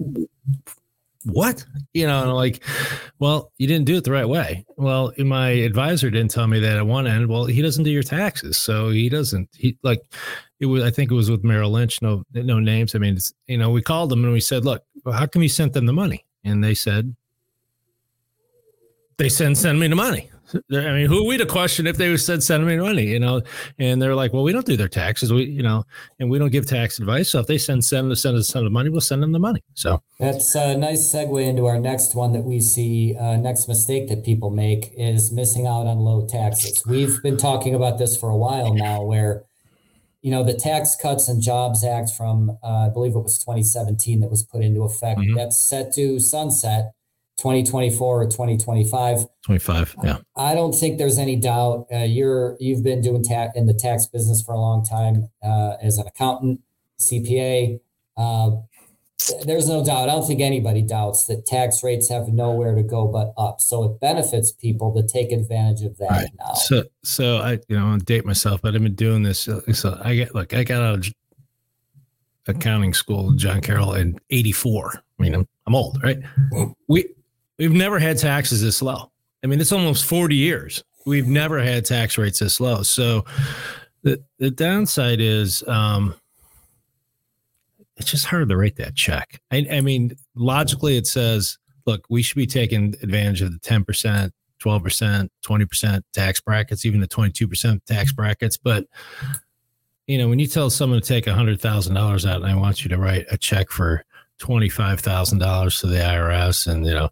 what? 1.25 1.65
You 1.93 2.07
know, 2.07 2.21
and 2.21 2.31
I'm 2.31 2.37
like, 2.37 2.63
well, 3.19 3.53
you 3.59 3.67
didn't 3.67 3.87
do 3.87 3.97
it 3.97 4.05
the 4.05 4.13
right 4.13 4.29
way. 4.29 4.65
Well, 4.77 5.13
my 5.19 5.49
advisor 5.49 6.11
didn't 6.11 6.31
tell 6.31 6.47
me 6.47 6.61
that 6.61 6.77
at 6.77 6.87
one 6.87 7.07
end. 7.07 7.29
Well, 7.29 7.45
he 7.47 7.63
doesn't 7.63 7.85
do 7.85 7.91
your 7.91 8.03
taxes, 8.03 8.57
so 8.57 8.91
he 8.91 9.09
doesn't. 9.09 9.49
He 9.55 9.79
like 9.83 10.03
it 10.61 10.67
was. 10.67 10.83
I 10.83 10.91
think 10.91 11.11
it 11.11 11.15
was 11.15 11.31
with 11.31 11.45
Merrill 11.45 11.71
Lynch. 11.71 12.03
No, 12.03 12.25
no 12.33 12.61
names. 12.61 12.95
I 12.95 12.99
mean, 12.99 13.15
it's 13.17 13.33
you 13.47 13.59
know, 13.59 13.71
we 13.71 13.83
called 13.83 14.11
them 14.11 14.25
and 14.25 14.33
we 14.33 14.41
said, 14.41 14.65
look, 14.65 14.85
well, 15.05 15.15
how 15.15 15.27
come 15.27 15.43
you 15.43 15.49
sent 15.49 15.73
them 15.73 15.87
the 15.87 15.93
money? 15.93 16.25
And 16.45 16.63
they 16.63 16.75
said, 16.75 17.17
they 19.17 19.29
send 19.29 19.57
send 19.57 19.81
me 19.81 19.89
the 19.89 19.97
money. 19.97 20.31
I 20.53 20.93
mean, 20.93 21.07
who 21.07 21.25
are 21.25 21.27
we 21.27 21.37
to 21.39 21.47
question 21.47 21.87
if 21.87 21.97
they 21.97 22.17
said 22.17 22.43
send 22.43 22.67
me 22.67 22.77
money, 22.77 23.05
you 23.05 23.19
know? 23.19 23.43
And 23.79 24.01
they're 24.01 24.15
like, 24.15 24.33
well, 24.33 24.43
we 24.43 24.53
don't 24.53 24.67
do 24.67 24.77
their 24.77 24.89
taxes, 24.89 25.33
we, 25.33 25.45
you 25.45 25.63
know, 25.63 25.85
and 26.19 26.31
we 26.31 26.39
don't 26.39 26.51
give 26.51 26.67
tax 26.67 26.99
advice. 26.99 27.31
So 27.31 27.41
if 27.41 27.47
they 27.47 27.59
send 27.59 27.85
send 27.85 28.17
send 28.19 28.37
us 28.37 28.49
send 28.49 28.67
the 28.67 28.71
money, 28.71 28.91
we'll 28.91 29.01
send 29.01 29.23
them 29.23 29.33
the 29.33 29.39
money. 29.39 29.63
So 29.75 30.03
that's 30.19 30.55
a 30.55 30.77
nice 30.77 31.13
segue 31.13 31.45
into 31.45 31.67
our 31.67 31.79
next 31.79 32.15
one 32.15 32.33
that 32.33 32.43
we 32.43 32.61
see. 32.61 33.17
Uh, 33.17 33.37
next 33.37 33.69
mistake 33.69 34.09
that 34.09 34.25
people 34.25 34.51
make 34.51 34.93
is 34.97 35.33
missing 35.33 35.67
out 35.67 35.87
on 35.87 35.99
low 35.99 36.27
taxes. 36.27 36.83
We've 36.87 37.23
been 37.23 37.37
talking 37.37 37.75
about 37.75 37.99
this 37.99 38.17
for 38.17 38.29
a 38.29 38.37
while 38.37 38.75
now, 38.75 39.03
where 39.03 39.45
you 40.23 40.31
know 40.31 40.45
the 40.45 40.55
Tax 40.55 40.97
Cuts 41.01 41.29
and 41.29 41.41
Jobs 41.41 41.85
Act 41.85 42.11
from 42.11 42.59
uh, 42.63 42.87
I 42.87 42.91
believe 42.91 43.15
it 43.15 43.21
was 43.21 43.39
2017 43.39 44.21
that 44.21 44.31
was 44.31 44.43
put 44.43 44.63
into 44.63 44.83
effect. 44.83 45.21
Mm-hmm. 45.21 45.37
That's 45.37 45.69
set 45.69 45.93
to 45.95 46.21
sunset 46.21 46.93
2024 47.37 48.23
or 48.23 48.25
2025 48.27 49.27
25 49.43 49.97
yeah. 50.05 50.19
I 50.37 50.55
don't 50.55 50.73
think 50.73 50.99
there's 50.99 51.19
any 51.19 51.37
doubt 51.37 51.87
uh, 51.93 51.99
you're 51.99 52.57
you've 52.61 52.83
been 52.83 53.01
doing 53.01 53.25
tax 53.25 53.53
in 53.57 53.67
the 53.67 53.75
tax 53.75 54.07
business 54.07 54.41
for 54.41 54.53
a 54.53 54.59
long 54.59 54.85
time 54.85 55.29
uh, 55.43 55.77
as 55.83 55.99
an 55.99 56.07
accountant 56.07 56.61
cpa 56.99 57.81
uh, 58.17 58.51
there's 59.45 59.69
no 59.69 59.85
doubt 59.85 60.09
i 60.09 60.13
don't 60.13 60.27
think 60.27 60.41
anybody 60.41 60.83
doubts 60.83 61.27
that 61.27 61.45
tax 61.45 61.83
rates 61.83 62.09
have 62.09 62.29
nowhere 62.29 62.75
to 62.75 62.83
go 62.83 63.07
but 63.07 63.33
up 63.37 63.61
so 63.61 63.85
it 63.85 64.01
benefits 64.01 64.53
people 64.53 64.95
to 64.95 65.07
take 65.07 65.33
advantage 65.33 65.83
of 65.83 65.97
that 65.99 66.11
right. 66.11 66.31
now. 66.39 66.55
So 66.55 66.85
so 67.03 67.39
i 67.39 67.59
you 67.69 67.79
know 67.79 67.87
i 67.87 67.99
date 67.99 68.25
myself 68.25 68.63
but 68.63 68.75
i've 68.75 68.83
been 68.83 68.95
doing 68.95 69.23
this 69.23 69.49
uh, 69.49 69.61
so 69.73 69.99
i 70.05 70.15
get 70.15 70.35
look 70.35 70.55
i 70.55 70.63
got 70.63 70.83
out 70.83 70.99
of 70.99 71.15
accounting 72.47 72.93
school 72.93 73.33
john 73.33 73.61
carroll 73.61 73.95
in 73.95 74.19
84 74.31 75.03
i 75.19 75.23
mean 75.23 75.35
i'm, 75.35 75.49
I'm 75.67 75.75
old 75.75 76.03
right? 76.03 76.19
We 76.89 77.14
We've 77.59 77.73
never 77.73 77.99
had 77.99 78.19
taxes 78.19 78.63
this 78.63 78.83
low. 78.83 79.11
I 79.43 79.47
mean, 79.47 79.61
it's 79.61 79.73
almost 79.73 80.07
40 80.07 80.35
years. 80.35 80.83
We've 81.07 81.29
never 81.29 81.63
had 81.63 81.85
tax 81.85 82.17
rates 82.17 82.39
this 82.39 82.61
low. 82.61 82.83
So 82.83 83.25
the, 84.03 84.23
the 84.39 84.51
downside 84.51 85.21
is 85.21 85.63
um, 85.69 86.15
it's 87.97 88.11
just 88.11 88.27
hard 88.27 88.49
to 88.49 88.57
write 88.57 88.77
that 88.77 88.95
check. 88.95 89.41
I, 89.51 89.67
I 89.71 89.81
mean, 89.81 90.17
logically, 90.35 90.97
it 90.97 91.07
says, 91.07 91.59
look, 91.87 92.05
we 92.09 92.23
should 92.23 92.37
be 92.37 92.47
taking 92.47 92.95
advantage 93.03 93.43
of 93.43 93.53
the 93.53 93.59
10%, 93.59 94.31
12%, 94.63 95.29
20% 95.45 96.03
tax 96.13 96.41
brackets, 96.41 96.87
even 96.87 97.01
the 97.01 97.09
22% 97.09 97.85
tax 97.85 98.13
brackets. 98.13 98.57
But, 98.57 98.87
you 100.07 100.19
know, 100.19 100.29
when 100.29 100.39
you 100.39 100.47
tell 100.47 100.71
someone 100.71 101.01
to 101.01 101.07
take 101.07 101.27
$100,000 101.27 102.29
out 102.29 102.37
and 102.37 102.47
I 102.47 102.57
want 102.57 102.85
you 102.85 102.89
to 102.89 102.99
write 102.99 103.27
a 103.31 103.39
check 103.39 103.71
for 103.71 104.05
$25,000 104.41 105.81
to 105.81 105.87
the 105.87 105.97
IRS 105.97 106.67
and, 106.67 106.87
you 106.87 106.95
know, 106.95 107.11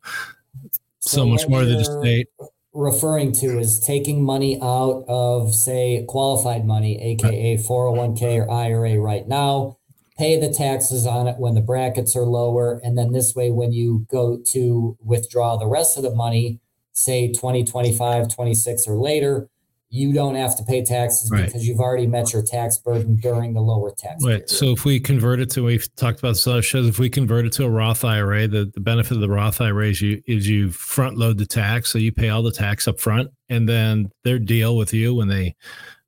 so, 1.00 1.18
so 1.18 1.26
much 1.26 1.48
more 1.48 1.64
than 1.64 1.78
the 1.78 1.84
state. 1.84 2.28
Referring 2.74 3.32
to 3.32 3.58
is 3.58 3.78
taking 3.80 4.24
money 4.24 4.58
out 4.62 5.04
of, 5.06 5.54
say, 5.54 6.04
qualified 6.08 6.64
money, 6.64 7.00
aka 7.02 7.56
401k 7.58 8.46
or 8.46 8.50
IRA 8.50 8.98
right 8.98 9.28
now, 9.28 9.76
pay 10.16 10.40
the 10.40 10.52
taxes 10.52 11.06
on 11.06 11.28
it 11.28 11.36
when 11.38 11.54
the 11.54 11.60
brackets 11.60 12.16
are 12.16 12.24
lower. 12.24 12.80
And 12.82 12.96
then 12.96 13.12
this 13.12 13.34
way, 13.34 13.50
when 13.50 13.72
you 13.72 14.06
go 14.10 14.38
to 14.52 14.96
withdraw 15.04 15.56
the 15.56 15.66
rest 15.66 15.96
of 15.96 16.02
the 16.02 16.14
money, 16.14 16.60
say 16.92 17.28
2025, 17.28 18.28
26 18.28 18.86
or 18.86 18.96
later, 18.96 19.48
you 19.94 20.10
don't 20.10 20.36
have 20.36 20.56
to 20.56 20.62
pay 20.62 20.82
taxes 20.82 21.30
right. 21.30 21.44
because 21.44 21.68
you've 21.68 21.78
already 21.78 22.06
met 22.06 22.32
your 22.32 22.40
tax 22.40 22.78
burden 22.78 23.14
during 23.16 23.52
the 23.52 23.60
lower 23.60 23.90
tax. 23.90 24.24
Right. 24.24 24.30
Period. 24.30 24.48
So 24.48 24.70
if 24.70 24.86
we 24.86 24.98
convert 24.98 25.38
it 25.38 25.50
to, 25.50 25.64
we've 25.64 25.86
talked 25.96 26.18
about 26.18 26.30
this 26.30 26.46
other 26.46 26.62
shows, 26.62 26.88
if 26.88 26.98
we 26.98 27.10
convert 27.10 27.44
it 27.44 27.52
to 27.54 27.64
a 27.64 27.68
Roth 27.68 28.02
IRA, 28.02 28.48
the, 28.48 28.72
the 28.72 28.80
benefit 28.80 29.12
of 29.12 29.20
the 29.20 29.28
Roth 29.28 29.60
IRA 29.60 29.88
is 29.88 30.00
you, 30.00 30.22
is 30.26 30.48
you 30.48 30.70
front 30.70 31.18
load 31.18 31.36
the 31.36 31.44
tax. 31.44 31.90
So 31.90 31.98
you 31.98 32.10
pay 32.10 32.30
all 32.30 32.42
the 32.42 32.50
tax 32.50 32.88
up 32.88 33.00
front 33.00 33.30
and 33.50 33.68
then 33.68 34.10
their 34.24 34.38
deal 34.38 34.78
with 34.78 34.94
you 34.94 35.14
when 35.14 35.28
they 35.28 35.54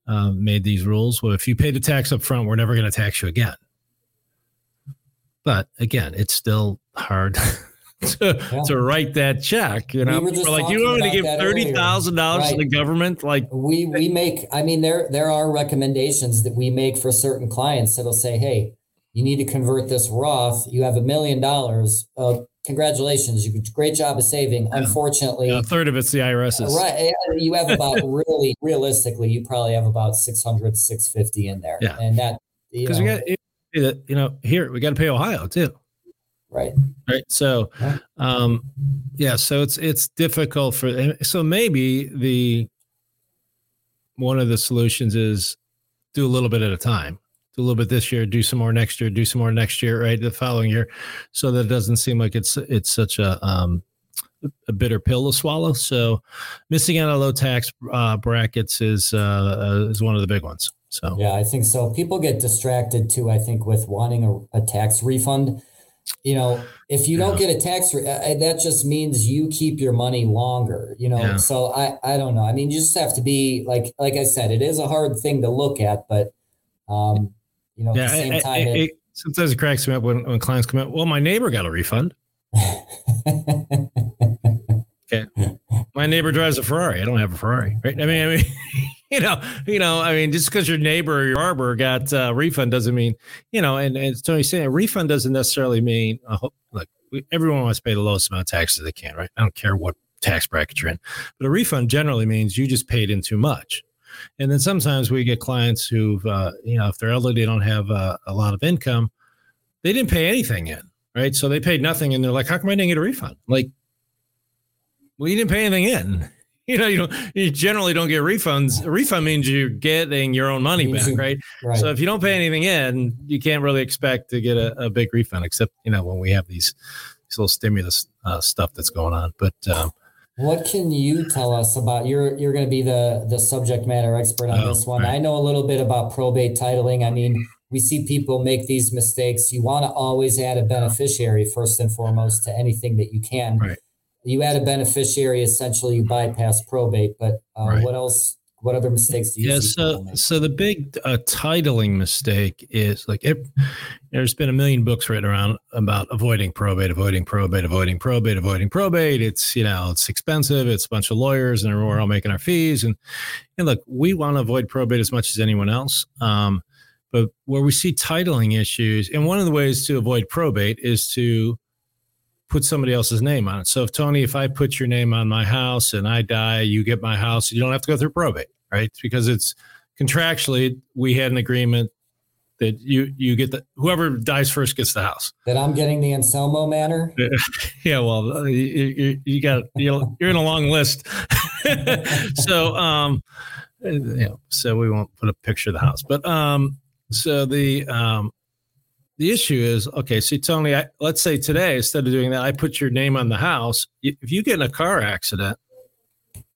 uh, 0.07 0.31
made 0.31 0.65
these 0.65 0.87
rules. 0.87 1.23
Well, 1.23 1.33
if 1.33 1.47
you 1.47 1.55
pay 1.55 1.71
the 1.71 1.79
tax 1.79 2.11
up 2.11 2.23
front, 2.23 2.47
we're 2.49 2.57
never 2.57 2.73
going 2.75 2.91
to 2.91 2.91
tax 2.91 3.21
you 3.21 3.29
again. 3.29 3.55
But 5.45 5.69
again, 5.79 6.15
it's 6.17 6.33
still 6.33 6.81
hard 6.97 7.37
to, 8.19 8.49
yeah. 8.53 8.63
to 8.67 8.81
write 8.81 9.15
that 9.15 9.43
check. 9.43 9.95
You 9.95 10.05
know, 10.05 10.21
we 10.21 10.33
like, 10.33 10.69
you 10.71 10.85
want 10.85 11.01
me 11.01 11.11
to 11.11 11.23
give 11.23 11.39
thirty 11.39 11.73
thousand 11.73 12.15
dollars 12.15 12.51
to 12.51 12.57
the 12.57 12.69
government? 12.69 13.23
Like 13.23 13.49
we 13.53 13.87
we 13.93 14.09
make. 14.09 14.47
I 14.53 14.63
mean, 14.63 14.81
there 14.81 15.09
there 15.11 15.31
are 15.31 15.51
recommendations 15.51 16.43
that 16.45 16.55
we 16.55 16.71
make 16.71 16.97
for 16.97 17.13
certain 17.13 17.49
clients 17.49 17.97
that'll 17.97 18.13
say, 18.13 18.39
hey, 18.39 18.75
you 19.13 19.23
need 19.23 19.37
to 19.37 19.45
convert 19.45 19.89
this 19.89 20.09
Roth. 20.11 20.67
You 20.71 20.83
have 20.83 20.97
a 20.97 21.03
million 21.03 21.41
dollars. 21.41 22.09
Uh, 22.17 22.41
congratulations, 22.65 23.47
you 23.47 23.53
did 23.53 23.69
a 23.69 23.71
great 23.71 23.95
job 23.95 24.19
of 24.19 24.25
saving. 24.25 24.67
Yeah. 24.67 24.79
Unfortunately, 24.79 25.49
yeah, 25.49 25.59
a 25.59 25.63
third 25.63 25.89
of 25.89 25.97
it's 25.97 26.11
the 26.11 26.21
IRS's. 26.21 26.75
Right, 26.75 27.13
you 27.37 27.55
have 27.55 27.71
about 27.71 27.97
really 28.05 28.55
realistically, 28.61 29.31
you 29.31 29.45
probably 29.45 29.75
have 29.75 29.87
about 29.87 30.17
600, 30.17 30.77
650 30.77 31.49
in 31.49 31.61
there. 31.61 31.79
Yeah, 31.81 31.97
and 32.01 32.19
that 32.19 32.39
because 32.73 32.99
we 32.99 33.07
got 33.07 33.23
you 33.75 34.15
know 34.15 34.39
here 34.43 34.71
we 34.73 34.81
got 34.81 34.91
to 34.91 34.97
pay 34.97 35.09
Ohio 35.09 35.47
too. 35.47 35.75
Right. 36.55 36.73
Right. 37.09 37.25
So, 37.29 37.71
um, 38.17 38.63
yeah. 39.17 39.35
So 39.35 39.61
it's 39.63 39.77
it's 39.77 40.07
difficult 40.09 40.77
for. 40.77 41.17
So 41.23 41.43
maybe 41.43 42.09
the 42.15 42.69
one 44.15 44.39
of 44.39 44.49
the 44.49 44.57
solutions 44.57 45.17
is 45.17 45.57
do 46.15 46.25
a 46.25 46.29
little 46.29 46.49
bit 46.49 46.63
at 46.63 46.71
a 46.71 46.77
time. 46.77 47.19
Do 47.57 47.63
a 47.63 47.65
little 47.65 47.75
bit 47.75 47.89
this 47.89 48.13
year. 48.13 48.25
Do 48.25 48.41
some 48.41 48.61
more 48.61 48.73
next 48.73 49.01
year. 49.01 49.11
Do 49.11 49.25
some 49.25 49.41
more 49.41 49.51
next 49.51 49.83
year. 49.83 50.01
Right. 50.01 50.21
The 50.21 50.31
following 50.31 50.71
year, 50.71 50.89
so 51.33 51.51
that 51.51 51.67
it 51.67 51.69
doesn't 51.69 51.97
seem 51.97 52.19
like 52.19 52.37
it's 52.37 52.57
it's 52.57 52.91
such 52.91 53.19
a 53.19 53.45
um, 53.45 53.83
a 54.69 54.73
bitter 54.73 55.01
pill 55.01 55.29
to 55.29 55.37
swallow. 55.37 55.73
So, 55.73 56.23
missing 56.71 56.99
out 56.99 57.09
on 57.09 57.19
low 57.19 57.33
tax 57.33 57.73
uh, 57.93 58.17
brackets 58.17 58.81
is 58.81 59.13
uh, 59.13 59.81
uh, 59.89 59.91
is 59.91 60.01
one 60.01 60.15
of 60.15 60.21
the 60.21 60.29
big 60.29 60.45
ones. 60.45 60.73
So 60.89 61.17
yeah, 61.19 61.33
I 61.33 61.43
think 61.43 61.65
so. 61.65 61.91
People 61.91 62.21
get 62.21 62.39
distracted 62.39 63.11
too. 63.11 63.29
I 63.29 63.39
think 63.39 63.67
with 63.67 63.89
wanting 63.89 64.23
a, 64.23 64.59
a 64.59 64.65
tax 64.65 65.03
refund 65.03 65.61
you 66.23 66.35
know 66.35 66.63
if 66.89 67.09
you 67.09 67.17
don't 67.17 67.39
get 67.39 67.55
a 67.55 67.59
tax 67.59 67.95
re- 67.95 68.03
that 68.03 68.61
just 68.63 68.85
means 68.85 69.27
you 69.27 69.49
keep 69.49 69.81
your 69.81 69.93
money 69.93 70.25
longer 70.25 70.95
you 70.99 71.09
know? 71.09 71.19
Yeah. 71.19 71.37
so 71.37 71.73
i 71.75 71.97
i 72.03 72.17
don't 72.17 72.35
know. 72.35 72.45
I 72.45 72.53
mean 72.53 72.71
you 72.71 72.79
just 72.79 72.97
have 72.99 73.15
to 73.15 73.23
be 73.23 73.65
like 73.67 73.95
like 73.99 74.15
i 74.15 74.25
said 74.25 74.51
it 74.51 74.63
is 74.63 74.79
a 74.79 74.87
hard 74.87 75.19
thing 75.19 75.43
to 75.43 75.49
look 75.49 75.81
at 75.81 76.07
but 76.09 76.33
um 76.89 77.33
you 77.77 77.85
know 77.85 77.95
yeah, 77.95 78.05
at 78.05 78.11
the 78.11 78.17
same 78.17 78.33
I, 78.35 78.41
time 78.41 78.53
I, 78.53 78.59
it, 78.59 78.77
it, 78.77 78.99
sometimes 79.13 79.53
it 79.53 79.59
cracks 79.59 79.89
me 79.89 79.95
up 79.95 80.03
when, 80.03 80.25
when 80.25 80.39
clients 80.39 80.67
come 80.67 80.81
out 80.81 80.91
well 80.91 81.07
my 81.07 81.21
neighbor 81.21 81.51
got 81.51 81.67
a 81.67 81.71
refund. 81.71 82.15
Okay. 85.13 85.27
My 85.95 86.07
neighbor 86.07 86.33
drives 86.33 86.57
a 86.57 86.63
ferrari. 86.63 87.01
I 87.01 87.05
don't 87.05 87.19
have 87.19 87.35
a 87.35 87.37
ferrari. 87.37 87.77
Right? 87.85 88.01
I 88.01 88.07
mean 88.07 88.27
i 88.27 88.37
mean 88.37 88.45
you 89.15 89.21
know, 89.21 89.41
you 89.67 89.79
know, 89.79 90.01
I 90.01 90.13
mean, 90.13 90.33
just 90.33 90.47
because 90.51 90.69
your 90.69 90.79
neighbor 90.79 91.21
or 91.21 91.27
your 91.27 91.37
barber 91.37 91.77
got 91.77 92.13
a 92.13 92.27
uh, 92.27 92.33
refund 92.33 92.73
doesn't 92.73 92.95
mean, 92.95 93.15
you 93.53 93.63
know, 93.63 93.77
and, 93.77 93.97
and 93.97 94.23
Tony's 94.25 94.51
saying 94.51 94.67
a 94.67 94.71
refund 94.71 95.09
doesn't 95.09 95.33
necessarily 95.33 95.81
mean, 95.81 96.19
uh, 96.29 96.49
look, 96.73 96.89
we, 97.13 97.25
everyone 97.31 97.63
wants 97.63 97.79
to 97.79 97.83
pay 97.83 97.95
the 97.95 98.01
lowest 98.01 98.31
amount 98.31 98.43
of 98.43 98.47
taxes 98.59 98.83
they 98.83 98.93
can, 98.93 99.15
right? 99.15 99.31
I 99.37 99.43
don't 99.43 99.55
care 99.55 99.77
what 99.77 99.95
tax 100.21 100.49
bracket 100.49 100.83
you're 100.83 100.91
in, 100.91 100.99
but 101.39 101.47
a 101.47 101.51
refund 101.51 101.91
generally 101.91 102.27
means 102.27 102.59
you 102.59 102.67
just 102.67 102.89
paid 102.89 103.09
in 103.09 103.21
too 103.21 103.39
much. 103.39 103.83
And 104.39 104.51
then 104.51 104.59
sometimes 104.59 105.11
we 105.11 105.23
get 105.23 105.39
clients 105.39 105.87
who've, 105.87 106.25
uh, 106.27 106.53
you 106.65 106.77
know, 106.77 106.89
if 106.89 106.99
they're 106.99 107.11
elderly, 107.11 107.35
they 107.35 107.47
don't 107.47 107.61
have 107.61 107.91
uh, 107.91 108.17
a 108.27 108.35
lot 108.35 108.53
of 108.53 108.63
income, 108.63 109.11
they 109.83 109.93
didn't 109.93 110.11
pay 110.11 110.27
anything 110.29 110.67
in, 110.67 110.83
right? 111.15 111.35
So 111.35 111.49
they 111.49 111.61
paid 111.61 111.83
nothing, 111.83 112.15
and 112.15 112.25
they're 112.25 112.33
like, 112.33 112.47
"How 112.47 112.59
come 112.59 112.71
I 112.71 112.75
didn't 112.75 112.89
get 112.89 112.97
a 112.97 113.03
refund?" 113.03 113.37
Like, 113.47 113.69
well, 115.19 115.29
you 115.29 115.37
didn't 115.37 115.51
pay 115.51 115.67
anything 115.67 115.85
in. 115.85 116.31
you 116.67 116.79
know, 116.79 116.87
you 116.87 116.97
don't 116.97 117.13
you 117.35 117.51
generally 117.51 117.93
don't 117.93 118.09
get 118.09 118.23
refunds. 118.23 118.83
A 118.85 118.91
refund 118.91 119.27
means 119.27 119.49
you're 119.49 119.69
getting 119.69 120.33
your 120.33 120.51
own 120.51 120.63
money 120.63 120.91
back, 120.91 121.07
right? 121.15 121.39
right? 121.63 121.79
So 121.79 121.89
if 121.89 122.01
you 122.01 122.07
don't 122.07 122.23
pay 122.23 122.35
anything 122.35 122.63
in, 122.63 123.15
you 123.27 123.39
can't 123.39 123.63
really 123.63 123.83
expect 123.83 124.31
to 124.31 124.41
get 124.41 124.57
a, 124.57 124.73
a 124.81 124.89
big 124.89 125.13
refund, 125.13 125.45
except 125.45 125.75
you 125.85 125.93
know 125.93 126.03
when 126.03 126.19
we 126.19 126.31
have 126.31 126.47
these, 126.47 126.75
these 127.29 127.37
little 127.37 127.49
stimulus 127.49 128.07
uh, 128.25 128.41
stuff 128.41 128.73
that's 128.73 128.89
going 128.89 129.13
on. 129.13 129.35
But 129.39 129.55
um, 129.71 129.91
what 130.37 130.65
can 130.65 130.91
you 130.91 131.29
tell 131.29 131.53
us 131.53 131.77
about? 131.77 132.07
You're 132.07 132.35
you're 132.39 132.55
going 132.55 132.65
to 132.65 132.71
be 132.71 132.81
the 132.81 133.27
the 133.29 133.39
subject 133.39 133.87
matter 133.87 134.17
expert 134.17 134.49
on 134.49 134.61
oh, 134.61 134.69
this 134.69 134.87
one. 134.87 135.03
Right. 135.03 135.17
I 135.17 135.19
know 135.19 135.37
a 135.37 135.43
little 135.45 135.67
bit 135.67 135.83
about 135.83 136.15
probate 136.15 136.57
titling. 136.57 137.07
I 137.07 137.11
mean, 137.11 137.47
we 137.69 137.79
see 137.79 138.07
people 138.07 138.43
make 138.43 138.67
these 138.67 138.91
mistakes. 138.91 139.53
You 139.53 139.63
want 139.63 139.85
to 139.85 139.91
always 139.91 140.41
add 140.41 140.57
a 140.57 140.63
beneficiary 140.63 141.45
first 141.45 141.79
and 141.79 141.93
foremost 141.93 142.43
to 142.45 142.59
anything 142.59 142.97
that 142.97 143.13
you 143.13 143.21
can. 143.21 143.59
Right 143.59 143.79
you 144.25 144.43
add 144.43 144.57
a 144.57 144.65
beneficiary, 144.65 145.43
essentially 145.43 145.97
you 145.97 146.05
bypass 146.05 146.63
probate. 146.63 147.13
But 147.19 147.43
uh, 147.57 147.67
right. 147.67 147.83
what 147.83 147.95
else? 147.95 148.37
what 148.65 148.75
other 148.75 148.89
mistakes 148.89 149.33
do 149.33 149.43
you 149.43 149.51
yeah, 149.51 149.61
see? 149.61 149.69
so 149.69 150.07
so 150.15 150.39
the 150.39 150.49
big 150.49 150.99
uh, 151.05 151.19
titling 151.29 151.97
mistake 151.97 152.67
is 152.71 153.07
like 153.07 153.23
it, 153.23 153.47
there's 154.11 154.33
been 154.33 154.49
a 154.49 154.55
million 154.55 154.85
books 154.85 155.11
written 155.11 155.27
around 155.27 155.59
about 155.75 156.09
avoiding 156.11 156.51
probate, 156.51 156.91
avoiding 156.91 157.27
probate, 157.27 157.67
avoiding 157.67 157.99
probate, 157.99 158.39
avoiding 158.39 158.71
probate. 158.71 159.21
It's 159.21 159.55
you 159.55 159.65
know 159.65 159.91
it's 159.91 160.09
expensive. 160.09 160.67
It's 160.67 160.87
a 160.87 160.89
bunch 160.89 161.11
of 161.11 161.19
lawyers, 161.19 161.63
and 161.63 161.75
we're 161.75 162.01
all 162.01 162.07
making 162.07 162.31
our 162.31 162.39
fees. 162.39 162.85
And 162.85 162.97
and 163.59 163.67
look, 163.67 163.83
we 163.87 164.15
want 164.15 164.37
to 164.37 164.41
avoid 164.41 164.67
probate 164.69 165.01
as 165.01 165.13
much 165.13 165.31
as 165.31 165.39
anyone 165.39 165.69
else. 165.69 166.07
Um, 166.23 166.63
but 167.13 167.29
where 167.45 167.63
we 167.63 167.71
see 167.71 167.93
titling 167.93 168.59
issues, 168.59 169.11
and 169.11 169.27
one 169.27 169.39
of 169.39 169.45
the 169.45 169.53
ways 169.53 169.87
to 169.89 169.99
avoid 169.99 170.27
probate 170.31 170.79
is 170.81 171.07
to 171.13 171.59
put 172.49 172.65
somebody 172.65 172.93
else's 172.93 173.23
name 173.23 173.49
on 173.49 173.61
it. 173.61 173.67
So 173.67 173.83
if 173.83 173.93
Tony, 173.93 174.23
if 174.23 174.37
I 174.37 174.49
put 174.49 174.79
your 174.79 174.87
name 174.87 175.15
on 175.15 175.29
my 175.29 175.45
house 175.45 175.93
and 175.93 176.07
I 176.07 176.23
die, 176.23 176.61
you 176.61 176.85
get 176.85 177.01
my 177.01 177.17
house, 177.17 177.51
you 177.51 177.61
don't 177.61 177.73
have 177.73 177.83
to 177.83 177.87
go 177.87 177.97
through 177.97 178.11
probate, 178.11 178.49
right? 178.71 178.91
Because 179.03 179.29
it's 179.29 179.55
contractually 180.01 180.81
we 180.95 181.15
had 181.15 181.31
an 181.33 181.39
agreement 181.39 181.91
that 182.61 182.81
you 182.81 183.13
you 183.17 183.35
get 183.35 183.51
the 183.51 183.65
whoever 183.77 184.11
dies 184.11 184.51
first 184.51 184.77
gets 184.77 184.93
the 184.93 185.03
house. 185.03 185.33
That 185.47 185.57
I'm 185.57 185.75
getting 185.75 186.01
the 186.01 186.13
Anselmo 186.13 186.67
manor. 186.67 187.13
yeah, 187.85 187.99
well, 187.99 188.37
uh, 188.37 188.45
you, 188.45 188.87
you, 188.97 189.21
you 189.25 189.43
got 189.43 189.65
you're, 189.75 190.17
you're 190.21 190.31
in 190.31 190.37
a 190.37 190.43
long 190.43 190.69
list. 190.71 191.07
so 192.35 192.77
um, 192.77 193.23
you 193.81 193.99
know, 193.99 194.41
so 194.49 194.77
we 194.77 194.91
won't 194.91 195.15
put 195.17 195.29
a 195.29 195.35
picture 195.35 195.71
of 195.71 195.75
the 195.75 195.81
house, 195.81 196.03
but 196.03 196.25
um, 196.25 196.79
so 197.11 197.45
the 197.45 197.87
um, 197.89 198.31
the 199.19 199.31
issue 199.31 199.55
is 199.55 199.87
okay. 199.89 200.21
See, 200.21 200.39
Tony, 200.39 200.75
I, 200.75 200.87
let's 201.01 201.23
say 201.23 201.39
today 201.39 201.77
instead 201.77 202.07
of 202.07 202.13
doing 202.13 202.31
that, 202.31 202.43
I 202.43 202.53
put 202.53 202.81
your 202.81 202.91
name 202.91 203.17
on 203.17 203.29
the 203.29 203.37
house. 203.37 203.87
If 204.03 204.33
you 204.33 204.43
get 204.43 204.55
in 204.55 204.63
a 204.63 204.69
car 204.69 205.01
accident, 205.01 205.59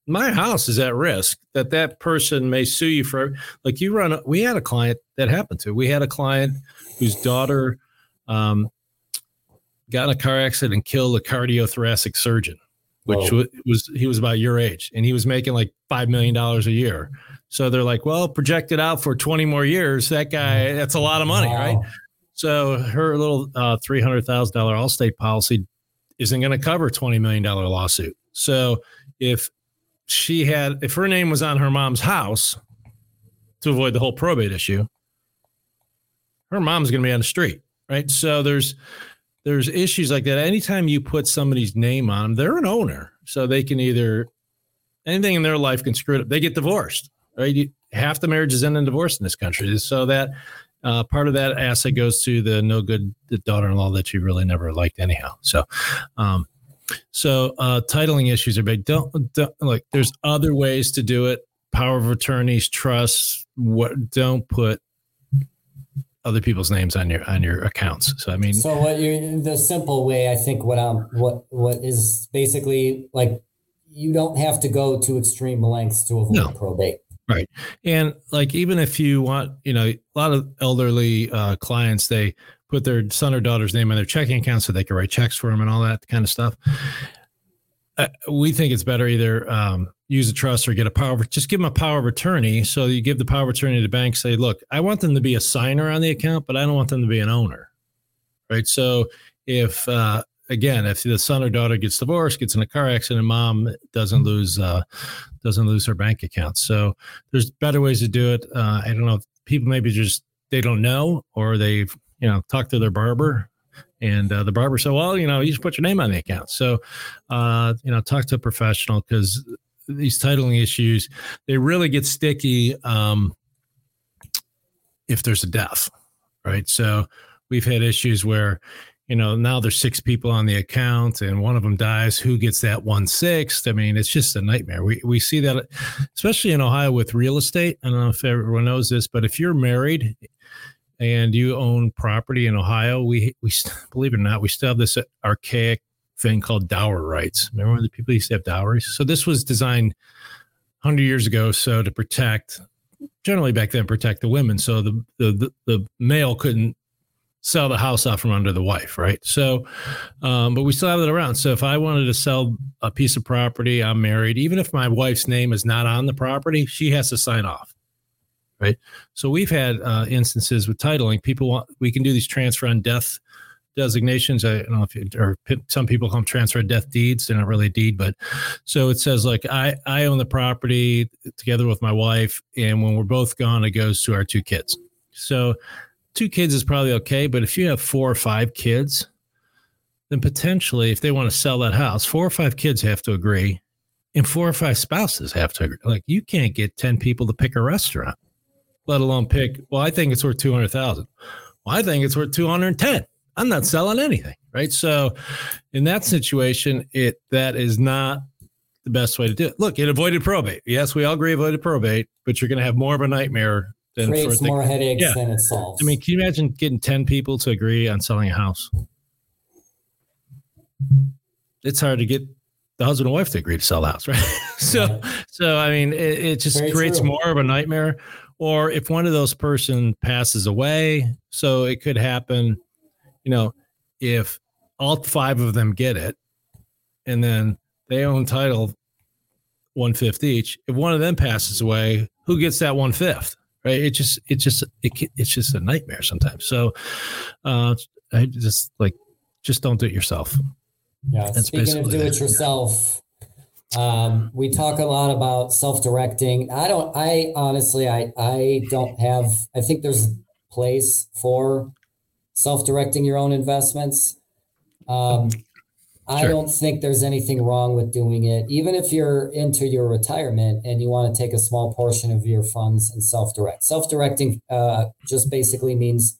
my 0.07 0.31
house 0.31 0.67
is 0.67 0.79
at 0.79 0.95
risk 0.95 1.37
that 1.53 1.69
that 1.69 1.99
person 1.99 2.49
may 2.49 2.65
sue 2.65 2.87
you 2.87 3.03
for 3.03 3.35
like 3.63 3.79
you 3.79 3.93
run. 3.93 4.19
We 4.25 4.41
had 4.41 4.57
a 4.57 4.61
client 4.61 4.97
that 5.17 5.29
happened 5.29 5.59
to. 5.61 5.73
We 5.73 5.87
had 5.87 6.01
a 6.01 6.07
client 6.07 6.57
whose 6.97 7.15
daughter 7.15 7.77
um, 8.27 8.69
got 9.89 10.05
in 10.05 10.09
a 10.09 10.15
car 10.15 10.39
accident 10.39 10.73
and 10.73 10.85
killed 10.85 11.15
a 11.15 11.19
cardiothoracic 11.19 12.17
surgeon, 12.17 12.57
which 13.05 13.31
was, 13.31 13.47
was 13.65 13.89
he 13.95 14.07
was 14.07 14.17
about 14.17 14.39
your 14.39 14.59
age, 14.59 14.91
and 14.93 15.05
he 15.05 15.13
was 15.13 15.25
making 15.25 15.53
like 15.53 15.71
five 15.87 16.09
million 16.09 16.33
dollars 16.33 16.67
a 16.67 16.71
year. 16.71 17.11
So 17.49 17.69
they're 17.69 17.83
like, 17.83 18.05
well, 18.05 18.27
projected 18.27 18.79
out 18.79 19.01
for 19.01 19.15
20 19.15 19.45
more 19.45 19.65
years, 19.65 20.09
that 20.09 20.29
guy, 20.29 20.73
that's 20.73 20.93
a 20.93 20.99
lot 20.99 21.21
of 21.21 21.27
money, 21.27 21.47
wow. 21.47 21.57
right? 21.57 21.77
So 22.39 22.77
her 22.77 23.17
little 23.17 23.51
uh, 23.53 23.75
$300,000 23.85 24.23
Allstate 24.53 25.17
policy 25.17 25.67
isn't 26.19 26.39
going 26.39 26.57
to 26.57 26.57
cover 26.57 26.89
$20 26.89 27.19
million 27.19 27.43
lawsuit. 27.43 28.15
So 28.31 28.77
if 29.19 29.49
she 30.05 30.45
had, 30.45 30.79
if 30.81 30.93
her 30.93 31.09
name 31.09 31.29
was 31.29 31.43
on 31.43 31.57
her 31.57 31.69
mom's 31.69 31.99
house 31.99 32.57
to 33.59 33.71
avoid 33.71 33.91
the 33.91 33.99
whole 33.99 34.13
probate 34.13 34.53
issue, 34.53 34.87
her 36.49 36.61
mom's 36.61 36.89
going 36.89 37.03
to 37.03 37.07
be 37.07 37.11
on 37.11 37.19
the 37.19 37.25
street, 37.25 37.59
right? 37.89 38.09
So 38.09 38.41
there's, 38.41 38.75
there's 39.43 39.67
issues 39.67 40.09
like 40.09 40.23
that. 40.23 40.37
Anytime 40.37 40.87
you 40.87 41.01
put 41.01 41.27
somebody's 41.27 41.75
name 41.75 42.09
on 42.09 42.23
them, 42.23 42.35
they're 42.35 42.57
an 42.57 42.65
owner. 42.65 43.11
So 43.25 43.47
they 43.47 43.63
can 43.63 43.81
either, 43.81 44.29
anything 45.05 45.35
in 45.35 45.43
their 45.43 45.57
life 45.57 45.83
can 45.83 45.93
screw 45.93 46.15
it 46.15 46.21
up. 46.21 46.29
They 46.29 46.39
get 46.39 46.55
divorced, 46.55 47.09
right? 47.37 47.53
You, 47.53 47.69
half 47.91 48.21
the 48.21 48.29
marriages 48.29 48.63
end 48.63 48.77
in 48.77 48.85
divorce 48.85 49.19
in 49.19 49.25
this 49.25 49.35
country. 49.35 49.77
So 49.79 50.05
that 50.05 50.29
uh, 50.83 51.03
part 51.03 51.27
of 51.27 51.33
that 51.33 51.57
asset 51.57 51.95
goes 51.95 52.21
to 52.23 52.41
the 52.41 52.61
no 52.61 52.81
good 52.81 53.13
daughter-in-law 53.45 53.91
that 53.91 54.13
you 54.13 54.21
really 54.21 54.45
never 54.45 54.73
liked 54.73 54.99
anyhow. 54.99 55.35
So, 55.41 55.65
um, 56.17 56.47
so 57.11 57.53
uh, 57.57 57.81
titling 57.89 58.31
issues 58.31 58.57
are 58.57 58.63
big. 58.63 58.85
Don't, 58.85 59.33
don't 59.33 59.53
like. 59.59 59.85
There's 59.91 60.11
other 60.23 60.53
ways 60.53 60.91
to 60.93 61.03
do 61.03 61.27
it. 61.27 61.41
Power 61.71 61.97
of 61.97 62.09
attorneys, 62.09 62.67
trusts. 62.67 63.45
What? 63.55 64.09
Don't 64.09 64.47
put 64.47 64.81
other 66.25 66.41
people's 66.41 66.71
names 66.71 66.95
on 66.95 67.09
your 67.09 67.23
on 67.29 67.43
your 67.43 67.63
accounts. 67.63 68.13
So 68.17 68.31
I 68.31 68.37
mean, 68.37 68.53
so 68.53 68.77
what 68.77 68.99
you 68.99 69.41
the 69.41 69.57
simple 69.57 70.05
way 70.05 70.31
I 70.31 70.35
think 70.35 70.63
what 70.63 70.79
I'm 70.79 70.97
what 71.13 71.45
what 71.49 71.83
is 71.83 72.27
basically 72.33 73.07
like 73.13 73.41
you 73.91 74.13
don't 74.13 74.37
have 74.37 74.59
to 74.61 74.69
go 74.69 74.99
to 74.99 75.17
extreme 75.17 75.63
lengths 75.63 76.07
to 76.07 76.19
avoid 76.19 76.35
no. 76.35 76.51
probate. 76.51 76.99
Right. 77.29 77.47
And 77.85 78.15
like, 78.31 78.55
even 78.55 78.79
if 78.79 78.99
you 78.99 79.21
want, 79.21 79.51
you 79.63 79.71
know, 79.71 79.85
a 79.85 79.99
lot 80.15 80.33
of 80.33 80.49
elderly 80.61 81.31
uh, 81.31 81.55
clients, 81.57 82.07
they 82.07 82.33
put 82.69 82.83
their 82.83 83.07
son 83.11 83.35
or 83.35 83.39
daughter's 83.39 83.73
name 83.73 83.91
on 83.91 83.97
their 83.97 84.05
checking 84.05 84.41
account 84.41 84.63
so 84.63 84.73
they 84.73 84.83
can 84.83 84.95
write 84.95 85.11
checks 85.11 85.35
for 85.35 85.51
them 85.51 85.61
and 85.61 85.69
all 85.69 85.81
that 85.81 86.05
kind 86.07 86.23
of 86.23 86.29
stuff. 86.29 86.55
Uh, 87.97 88.07
we 88.31 88.51
think 88.51 88.73
it's 88.73 88.83
better 88.83 89.07
either 89.07 89.49
um, 89.49 89.89
use 90.07 90.29
a 90.29 90.33
trust 90.33 90.67
or 90.67 90.73
get 90.73 90.87
a 90.87 90.91
power 90.91 91.23
just 91.25 91.49
give 91.49 91.59
them 91.59 91.65
a 91.65 91.71
power 91.71 91.99
of 91.99 92.05
attorney. 92.07 92.63
So 92.63 92.85
you 92.85 93.01
give 93.01 93.19
the 93.19 93.25
power 93.25 93.43
of 93.43 93.49
attorney 93.49 93.75
to 93.75 93.81
the 93.81 93.89
bank, 93.89 94.15
say, 94.15 94.35
look, 94.35 94.61
I 94.71 94.79
want 94.79 95.01
them 95.01 95.13
to 95.13 95.21
be 95.21 95.35
a 95.35 95.39
signer 95.39 95.89
on 95.91 96.01
the 96.01 96.09
account, 96.09 96.47
but 96.47 96.57
I 96.57 96.61
don't 96.65 96.75
want 96.75 96.89
them 96.89 97.01
to 97.01 97.07
be 97.07 97.19
an 97.19 97.29
owner. 97.29 97.69
Right. 98.49 98.65
So 98.65 99.05
if, 99.45 99.87
uh, 99.87 100.23
again, 100.49 100.85
if 100.85 101.03
the 101.03 101.17
son 101.17 101.43
or 101.43 101.49
daughter 101.49 101.77
gets 101.77 101.97
divorced, 101.97 102.39
gets 102.39 102.55
in 102.55 102.61
a 102.61 102.67
car 102.67 102.89
accident, 102.89 103.25
mom 103.25 103.69
doesn't 103.93 104.23
lose 104.23 104.59
uh, 104.59 104.81
doesn't 105.43 105.67
lose 105.67 105.85
her 105.85 105.95
bank 105.95 106.23
account. 106.23 106.57
So 106.57 106.95
there's 107.31 107.51
better 107.51 107.81
ways 107.81 107.99
to 107.99 108.07
do 108.07 108.33
it. 108.33 108.45
Uh, 108.53 108.81
I 108.85 108.87
don't 108.87 109.05
know. 109.05 109.19
People 109.45 109.69
maybe 109.69 109.91
just 109.91 110.23
they 110.51 110.61
don't 110.61 110.81
know, 110.81 111.23
or 111.33 111.57
they've 111.57 111.95
you 112.19 112.27
know 112.27 112.41
talked 112.49 112.71
to 112.71 112.79
their 112.79 112.91
barber, 112.91 113.49
and 114.01 114.31
uh, 114.31 114.43
the 114.43 114.51
barber 114.51 114.77
said, 114.77 114.91
"Well, 114.91 115.17
you 115.17 115.27
know, 115.27 115.41
you 115.41 115.51
just 115.51 115.61
put 115.61 115.77
your 115.77 115.83
name 115.83 115.99
on 115.99 116.11
the 116.11 116.17
account." 116.17 116.49
So 116.49 116.79
uh, 117.29 117.75
you 117.83 117.91
know, 117.91 118.01
talk 118.01 118.25
to 118.25 118.35
a 118.35 118.39
professional 118.39 119.01
because 119.01 119.43
these 119.87 120.19
titling 120.19 120.61
issues 120.61 121.09
they 121.47 121.57
really 121.57 121.89
get 121.89 122.05
sticky 122.05 122.75
um, 122.83 123.33
if 125.07 125.23
there's 125.23 125.43
a 125.43 125.47
death, 125.47 125.89
right? 126.45 126.67
So 126.69 127.07
we've 127.49 127.65
had 127.65 127.81
issues 127.81 128.23
where 128.23 128.59
you 129.09 129.15
know, 129.15 129.35
now 129.35 129.59
there's 129.59 129.81
six 129.81 129.99
people 129.99 130.29
on 130.29 130.45
the 130.45 130.55
account 130.55 131.21
and 131.21 131.41
one 131.41 131.57
of 131.57 131.63
them 131.63 131.75
dies. 131.75 132.19
Who 132.19 132.37
gets 132.37 132.61
that 132.61 132.83
one 132.83 133.07
sixth? 133.07 133.67
I 133.67 133.71
mean, 133.71 133.97
it's 133.97 134.07
just 134.07 134.35
a 134.35 134.41
nightmare. 134.41 134.83
We, 134.83 135.01
we 135.03 135.19
see 135.19 135.39
that, 135.39 135.67
especially 136.15 136.51
in 136.51 136.61
Ohio 136.61 136.91
with 136.91 137.15
real 137.15 137.37
estate. 137.37 137.79
I 137.83 137.89
don't 137.89 137.99
know 137.99 138.09
if 138.09 138.23
everyone 138.23 138.65
knows 138.65 138.89
this, 138.89 139.07
but 139.07 139.25
if 139.25 139.39
you're 139.39 139.55
married 139.55 140.15
and 140.99 141.33
you 141.33 141.55
own 141.55 141.89
property 141.91 142.45
in 142.45 142.55
Ohio, 142.55 143.01
we, 143.01 143.35
we 143.41 143.51
believe 143.91 144.13
it 144.13 144.19
or 144.19 144.23
not, 144.23 144.41
we 144.41 144.47
still 144.47 144.69
have 144.69 144.77
this 144.77 144.95
archaic 145.25 145.81
thing 146.19 146.39
called 146.39 146.67
dower 146.67 147.01
rights. 147.01 147.49
Remember 147.51 147.73
when 147.73 147.83
the 147.83 147.89
people 147.89 148.13
used 148.13 148.27
to 148.27 148.35
have 148.35 148.43
dowries? 148.43 148.93
So 148.95 149.03
this 149.03 149.25
was 149.25 149.43
designed 149.43 149.95
100 150.83 151.01
years 151.01 151.25
ago. 151.25 151.51
So 151.51 151.81
to 151.81 151.89
protect, 151.91 152.59
generally 153.23 153.53
back 153.53 153.71
then, 153.71 153.87
protect 153.87 154.21
the 154.21 154.29
women. 154.29 154.59
So 154.59 154.83
the, 154.83 155.03
the, 155.17 155.31
the, 155.31 155.51
the 155.65 155.87
male 155.97 156.35
couldn't 156.35 156.77
sell 157.41 157.69
the 157.69 157.77
house 157.77 158.05
out 158.05 158.19
from 158.19 158.31
under 158.31 158.51
the 158.51 158.61
wife, 158.61 158.97
right? 158.97 159.19
So, 159.23 159.65
um, 160.21 160.55
but 160.55 160.63
we 160.63 160.73
still 160.73 160.89
have 160.89 160.99
it 160.99 161.09
around. 161.09 161.35
So 161.35 161.51
if 161.51 161.63
I 161.63 161.77
wanted 161.77 162.05
to 162.05 162.13
sell 162.13 162.57
a 162.81 162.91
piece 162.91 163.15
of 163.15 163.23
property, 163.23 163.83
I'm 163.83 164.01
married, 164.01 164.37
even 164.37 164.59
if 164.59 164.73
my 164.73 164.87
wife's 164.87 165.27
name 165.27 165.53
is 165.53 165.65
not 165.65 165.85
on 165.85 166.05
the 166.05 166.13
property, 166.13 166.65
she 166.65 166.91
has 166.91 167.09
to 167.09 167.17
sign 167.17 167.45
off, 167.45 167.73
right? 168.59 168.77
So 169.13 169.29
we've 169.29 169.49
had 169.49 169.79
uh, 169.81 170.05
instances 170.09 170.67
with 170.67 170.77
titling. 170.77 171.23
People 171.23 171.49
want 171.49 171.69
we 171.79 171.91
can 171.91 172.03
do 172.03 172.11
these 172.11 172.27
transfer 172.27 172.67
on 172.67 172.81
death 172.81 173.19
designations. 173.75 174.43
I 174.43 174.63
don't 174.63 174.71
know 174.71 174.83
if 174.83 174.95
it, 174.95 175.15
or 175.15 175.37
some 175.67 175.87
people 175.87 176.09
call 176.09 176.17
them 176.17 176.25
transfer 176.25 176.61
death 176.61 176.89
deeds. 176.89 177.27
They're 177.27 177.37
not 177.37 177.47
really 177.47 177.67
a 177.67 177.69
deed, 177.69 177.97
but 177.97 178.15
so 178.65 178.89
it 178.89 178.99
says 178.99 179.25
like 179.25 179.45
I 179.49 179.75
I 179.85 180.05
own 180.05 180.17
the 180.17 180.25
property 180.25 181.09
together 181.37 181.65
with 181.65 181.81
my 181.81 181.91
wife, 181.91 182.41
and 182.57 182.83
when 182.83 182.95
we're 182.95 183.03
both 183.03 183.37
gone, 183.37 183.63
it 183.63 183.71
goes 183.71 184.03
to 184.03 184.13
our 184.13 184.25
two 184.25 184.43
kids. 184.43 184.77
So 185.11 185.55
two 186.13 186.29
kids 186.29 186.53
is 186.53 186.63
probably 186.63 186.93
okay, 186.93 187.27
but 187.27 187.43
if 187.43 187.57
you 187.57 187.67
have 187.67 187.81
four 187.81 188.09
or 188.09 188.15
five 188.15 188.53
kids, 188.53 189.07
then 190.09 190.19
potentially 190.19 190.91
if 190.91 191.01
they 191.01 191.11
want 191.11 191.29
to 191.29 191.37
sell 191.37 191.59
that 191.59 191.73
house, 191.73 192.05
four 192.05 192.25
or 192.25 192.29
five 192.29 192.55
kids 192.55 192.81
have 192.81 193.01
to 193.03 193.13
agree 193.13 193.61
and 194.15 194.27
four 194.27 194.47
or 194.47 194.53
five 194.53 194.77
spouses 194.77 195.31
have 195.31 195.53
to 195.53 195.63
agree. 195.63 195.77
Like 195.83 196.03
you 196.07 196.21
can't 196.21 196.53
get 196.53 196.75
10 196.77 196.97
people 196.97 197.27
to 197.27 197.33
pick 197.33 197.55
a 197.55 197.61
restaurant, 197.61 198.17
let 198.87 199.01
alone 199.01 199.27
pick, 199.27 199.61
well, 199.69 199.81
I 199.81 199.91
think 199.91 200.11
it's 200.11 200.23
worth 200.23 200.37
200,000. 200.37 201.07
Well, 201.65 201.75
I 201.75 201.83
think 201.83 202.03
it's 202.03 202.17
worth 202.17 202.31
210. 202.31 203.05
I'm 203.37 203.49
not 203.49 203.65
selling 203.65 203.99
anything. 203.99 204.35
Right. 204.51 204.73
So 204.73 205.13
in 205.73 205.83
that 205.83 206.03
situation, 206.03 206.89
it, 206.91 207.21
that 207.29 207.55
is 207.55 207.77
not 207.77 208.23
the 208.83 208.89
best 208.89 209.19
way 209.19 209.27
to 209.27 209.33
do 209.33 209.47
it. 209.47 209.59
Look, 209.59 209.77
it 209.77 209.87
avoided 209.87 210.23
probate. 210.23 210.63
Yes, 210.65 210.95
we 210.95 211.05
all 211.05 211.13
agree 211.13 211.33
avoided 211.33 211.61
probate, 211.61 212.09
but 212.25 212.41
you're 212.41 212.49
going 212.49 212.57
to 212.57 212.65
have 212.65 212.75
more 212.75 212.95
of 212.95 213.01
a 213.01 213.07
nightmare 213.07 213.75
than 213.95 214.09
creates 214.09 214.41
more 214.41 214.61
headaches 214.61 215.01
yeah. 215.01 215.13
than 215.13 215.31
it 215.31 215.39
solves. 215.39 215.81
I 215.81 215.85
mean, 215.85 215.99
can 215.99 216.13
you 216.13 216.19
imagine 216.21 216.49
getting 216.49 216.79
ten 216.79 217.05
people 217.05 217.37
to 217.39 217.49
agree 217.49 217.87
on 217.87 218.01
selling 218.01 218.29
a 218.29 218.33
house? 218.33 218.69
It's 221.63 221.81
hard 221.81 221.99
to 221.99 222.05
get 222.05 222.21
the 222.77 222.85
husband 222.85 223.07
and 223.07 223.13
wife 223.13 223.29
to 223.29 223.37
agree 223.37 223.57
to 223.57 223.63
sell 223.63 223.81
the 223.81 223.91
house, 223.91 224.07
right? 224.07 224.17
so, 224.57 224.85
yeah. 224.85 225.13
so 225.29 225.57
I 225.57 225.69
mean, 225.69 225.93
it, 225.93 226.25
it 226.25 226.39
just 226.39 226.57
Very 226.57 226.71
creates 226.71 226.99
true. 226.99 227.07
more 227.07 227.29
of 227.29 227.37
a 227.37 227.43
nightmare. 227.43 227.97
Or 228.37 228.71
if 228.71 228.89
one 228.89 229.05
of 229.05 229.11
those 229.11 229.33
person 229.33 229.95
passes 230.01 230.47
away, 230.47 231.13
so 231.29 231.65
it 231.65 231.81
could 231.81 231.97
happen. 231.97 232.57
You 233.25 233.31
know, 233.31 233.53
if 233.99 234.39
all 234.79 234.95
five 235.03 235.41
of 235.41 235.53
them 235.53 235.73
get 235.73 235.97
it, 235.97 236.15
and 237.05 237.21
then 237.21 237.57
they 237.89 238.05
own 238.05 238.25
title 238.25 238.73
one 239.73 239.93
fifth 239.93 240.23
each. 240.23 240.57
If 240.67 240.75
one 240.75 240.93
of 240.93 240.99
them 240.99 241.15
passes 241.15 241.61
away, 241.61 242.07
who 242.25 242.39
gets 242.39 242.59
that 242.59 242.75
one 242.75 242.91
fifth? 242.91 243.35
Right? 243.65 243.81
It 243.81 243.91
just 243.91 244.19
it 244.27 244.35
just 244.35 244.63
it, 244.83 245.11
it's 245.17 245.29
just 245.29 245.53
a 245.55 245.59
nightmare 245.59 246.01
sometimes. 246.01 246.45
So, 246.45 246.73
uh, 247.43 247.75
I 248.13 248.25
just 248.25 248.71
like 248.79 248.95
just 249.43 249.61
don't 249.61 249.79
do 249.79 249.85
it 249.85 249.91
yourself. 249.91 250.37
Yeah. 251.09 251.31
That's 251.31 251.47
Speaking 251.47 251.77
of 251.77 251.91
do 251.91 251.99
it 251.99 252.19
yourself, 252.19 253.01
um, 253.77 254.31
we 254.33 254.49
talk 254.49 254.79
a 254.79 254.85
lot 254.85 255.11
about 255.11 255.53
self-directing. 255.53 256.51
I 256.51 256.67
don't. 256.67 256.95
I 256.95 257.33
honestly, 257.35 257.87
I 257.87 258.11
I 258.17 258.63
don't 258.69 258.99
have. 258.99 259.31
I 259.55 259.61
think 259.61 259.83
there's 259.83 260.07
a 260.07 260.15
place 260.51 261.07
for 261.13 261.71
self-directing 262.33 263.05
your 263.05 263.17
own 263.17 263.31
investments. 263.31 264.17
Um, 264.87 265.29
I 266.09 266.27
don't 266.27 266.47
think 266.47 266.81
there's 266.81 267.03
anything 267.03 267.43
wrong 267.43 267.75
with 267.75 267.93
doing 267.93 268.23
it, 268.23 268.45
even 268.49 268.73
if 268.73 268.91
you're 268.91 269.29
into 269.31 269.67
your 269.67 269.87
retirement 269.87 270.65
and 270.65 270.81
you 270.81 270.89
want 270.89 271.13
to 271.13 271.21
take 271.21 271.33
a 271.33 271.37
small 271.37 271.73
portion 271.73 272.11
of 272.11 272.25
your 272.25 272.43
funds 272.43 272.89
and 272.91 273.03
self-direct. 273.03 273.63
Self-directing 273.63 274.41
uh, 274.49 274.85
just 275.07 275.29
basically 275.29 275.75
means 275.75 276.19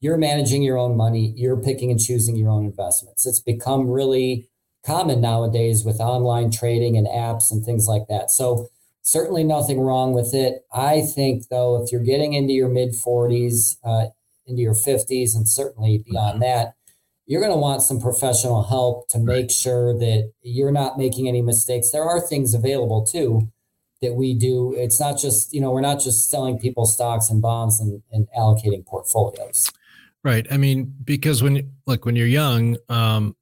you're 0.00 0.16
managing 0.16 0.62
your 0.62 0.78
own 0.78 0.96
money, 0.96 1.34
you're 1.36 1.60
picking 1.60 1.90
and 1.90 2.00
choosing 2.00 2.36
your 2.36 2.50
own 2.50 2.64
investments. 2.64 3.26
It's 3.26 3.40
become 3.40 3.90
really 3.90 4.48
common 4.84 5.20
nowadays 5.20 5.84
with 5.84 6.00
online 6.00 6.50
trading 6.50 6.96
and 6.96 7.06
apps 7.06 7.50
and 7.50 7.62
things 7.62 7.86
like 7.86 8.06
that. 8.08 8.30
So 8.30 8.68
certainly 9.02 9.44
nothing 9.44 9.80
wrong 9.80 10.14
with 10.14 10.32
it. 10.32 10.62
I 10.72 11.02
think 11.02 11.48
though, 11.48 11.82
if 11.82 11.92
you're 11.92 12.02
getting 12.02 12.32
into 12.32 12.52
your 12.54 12.68
mid 12.68 12.94
40s, 12.94 13.76
uh, 13.84 14.06
into 14.46 14.62
your 14.62 14.74
50s, 14.74 15.34
and 15.34 15.48
certainly 15.48 16.02
beyond 16.06 16.40
that, 16.40 16.74
you're 17.26 17.40
going 17.40 17.52
to 17.52 17.58
want 17.58 17.82
some 17.82 18.00
professional 18.00 18.62
help 18.62 19.08
to 19.08 19.18
make 19.18 19.50
sure 19.50 19.92
that 19.98 20.32
you're 20.42 20.72
not 20.72 20.96
making 20.96 21.28
any 21.28 21.42
mistakes. 21.42 21.90
There 21.90 22.04
are 22.04 22.20
things 22.20 22.54
available 22.54 23.04
too 23.04 23.48
that 24.00 24.14
we 24.14 24.34
do. 24.34 24.74
It's 24.76 25.00
not 25.00 25.18
just, 25.18 25.52
you 25.52 25.60
know, 25.60 25.72
we're 25.72 25.80
not 25.80 26.00
just 26.00 26.30
selling 26.30 26.58
people 26.58 26.86
stocks 26.86 27.30
and 27.30 27.42
bonds 27.42 27.80
and, 27.80 28.02
and 28.12 28.28
allocating 28.38 28.86
portfolios. 28.86 29.70
Right. 30.22 30.46
I 30.50 30.56
mean, 30.56 30.94
because 31.04 31.42
when, 31.42 31.72
look, 31.86 32.04
when 32.04 32.14
you're 32.16 32.26
young, 32.26 32.76
um, 32.88 33.36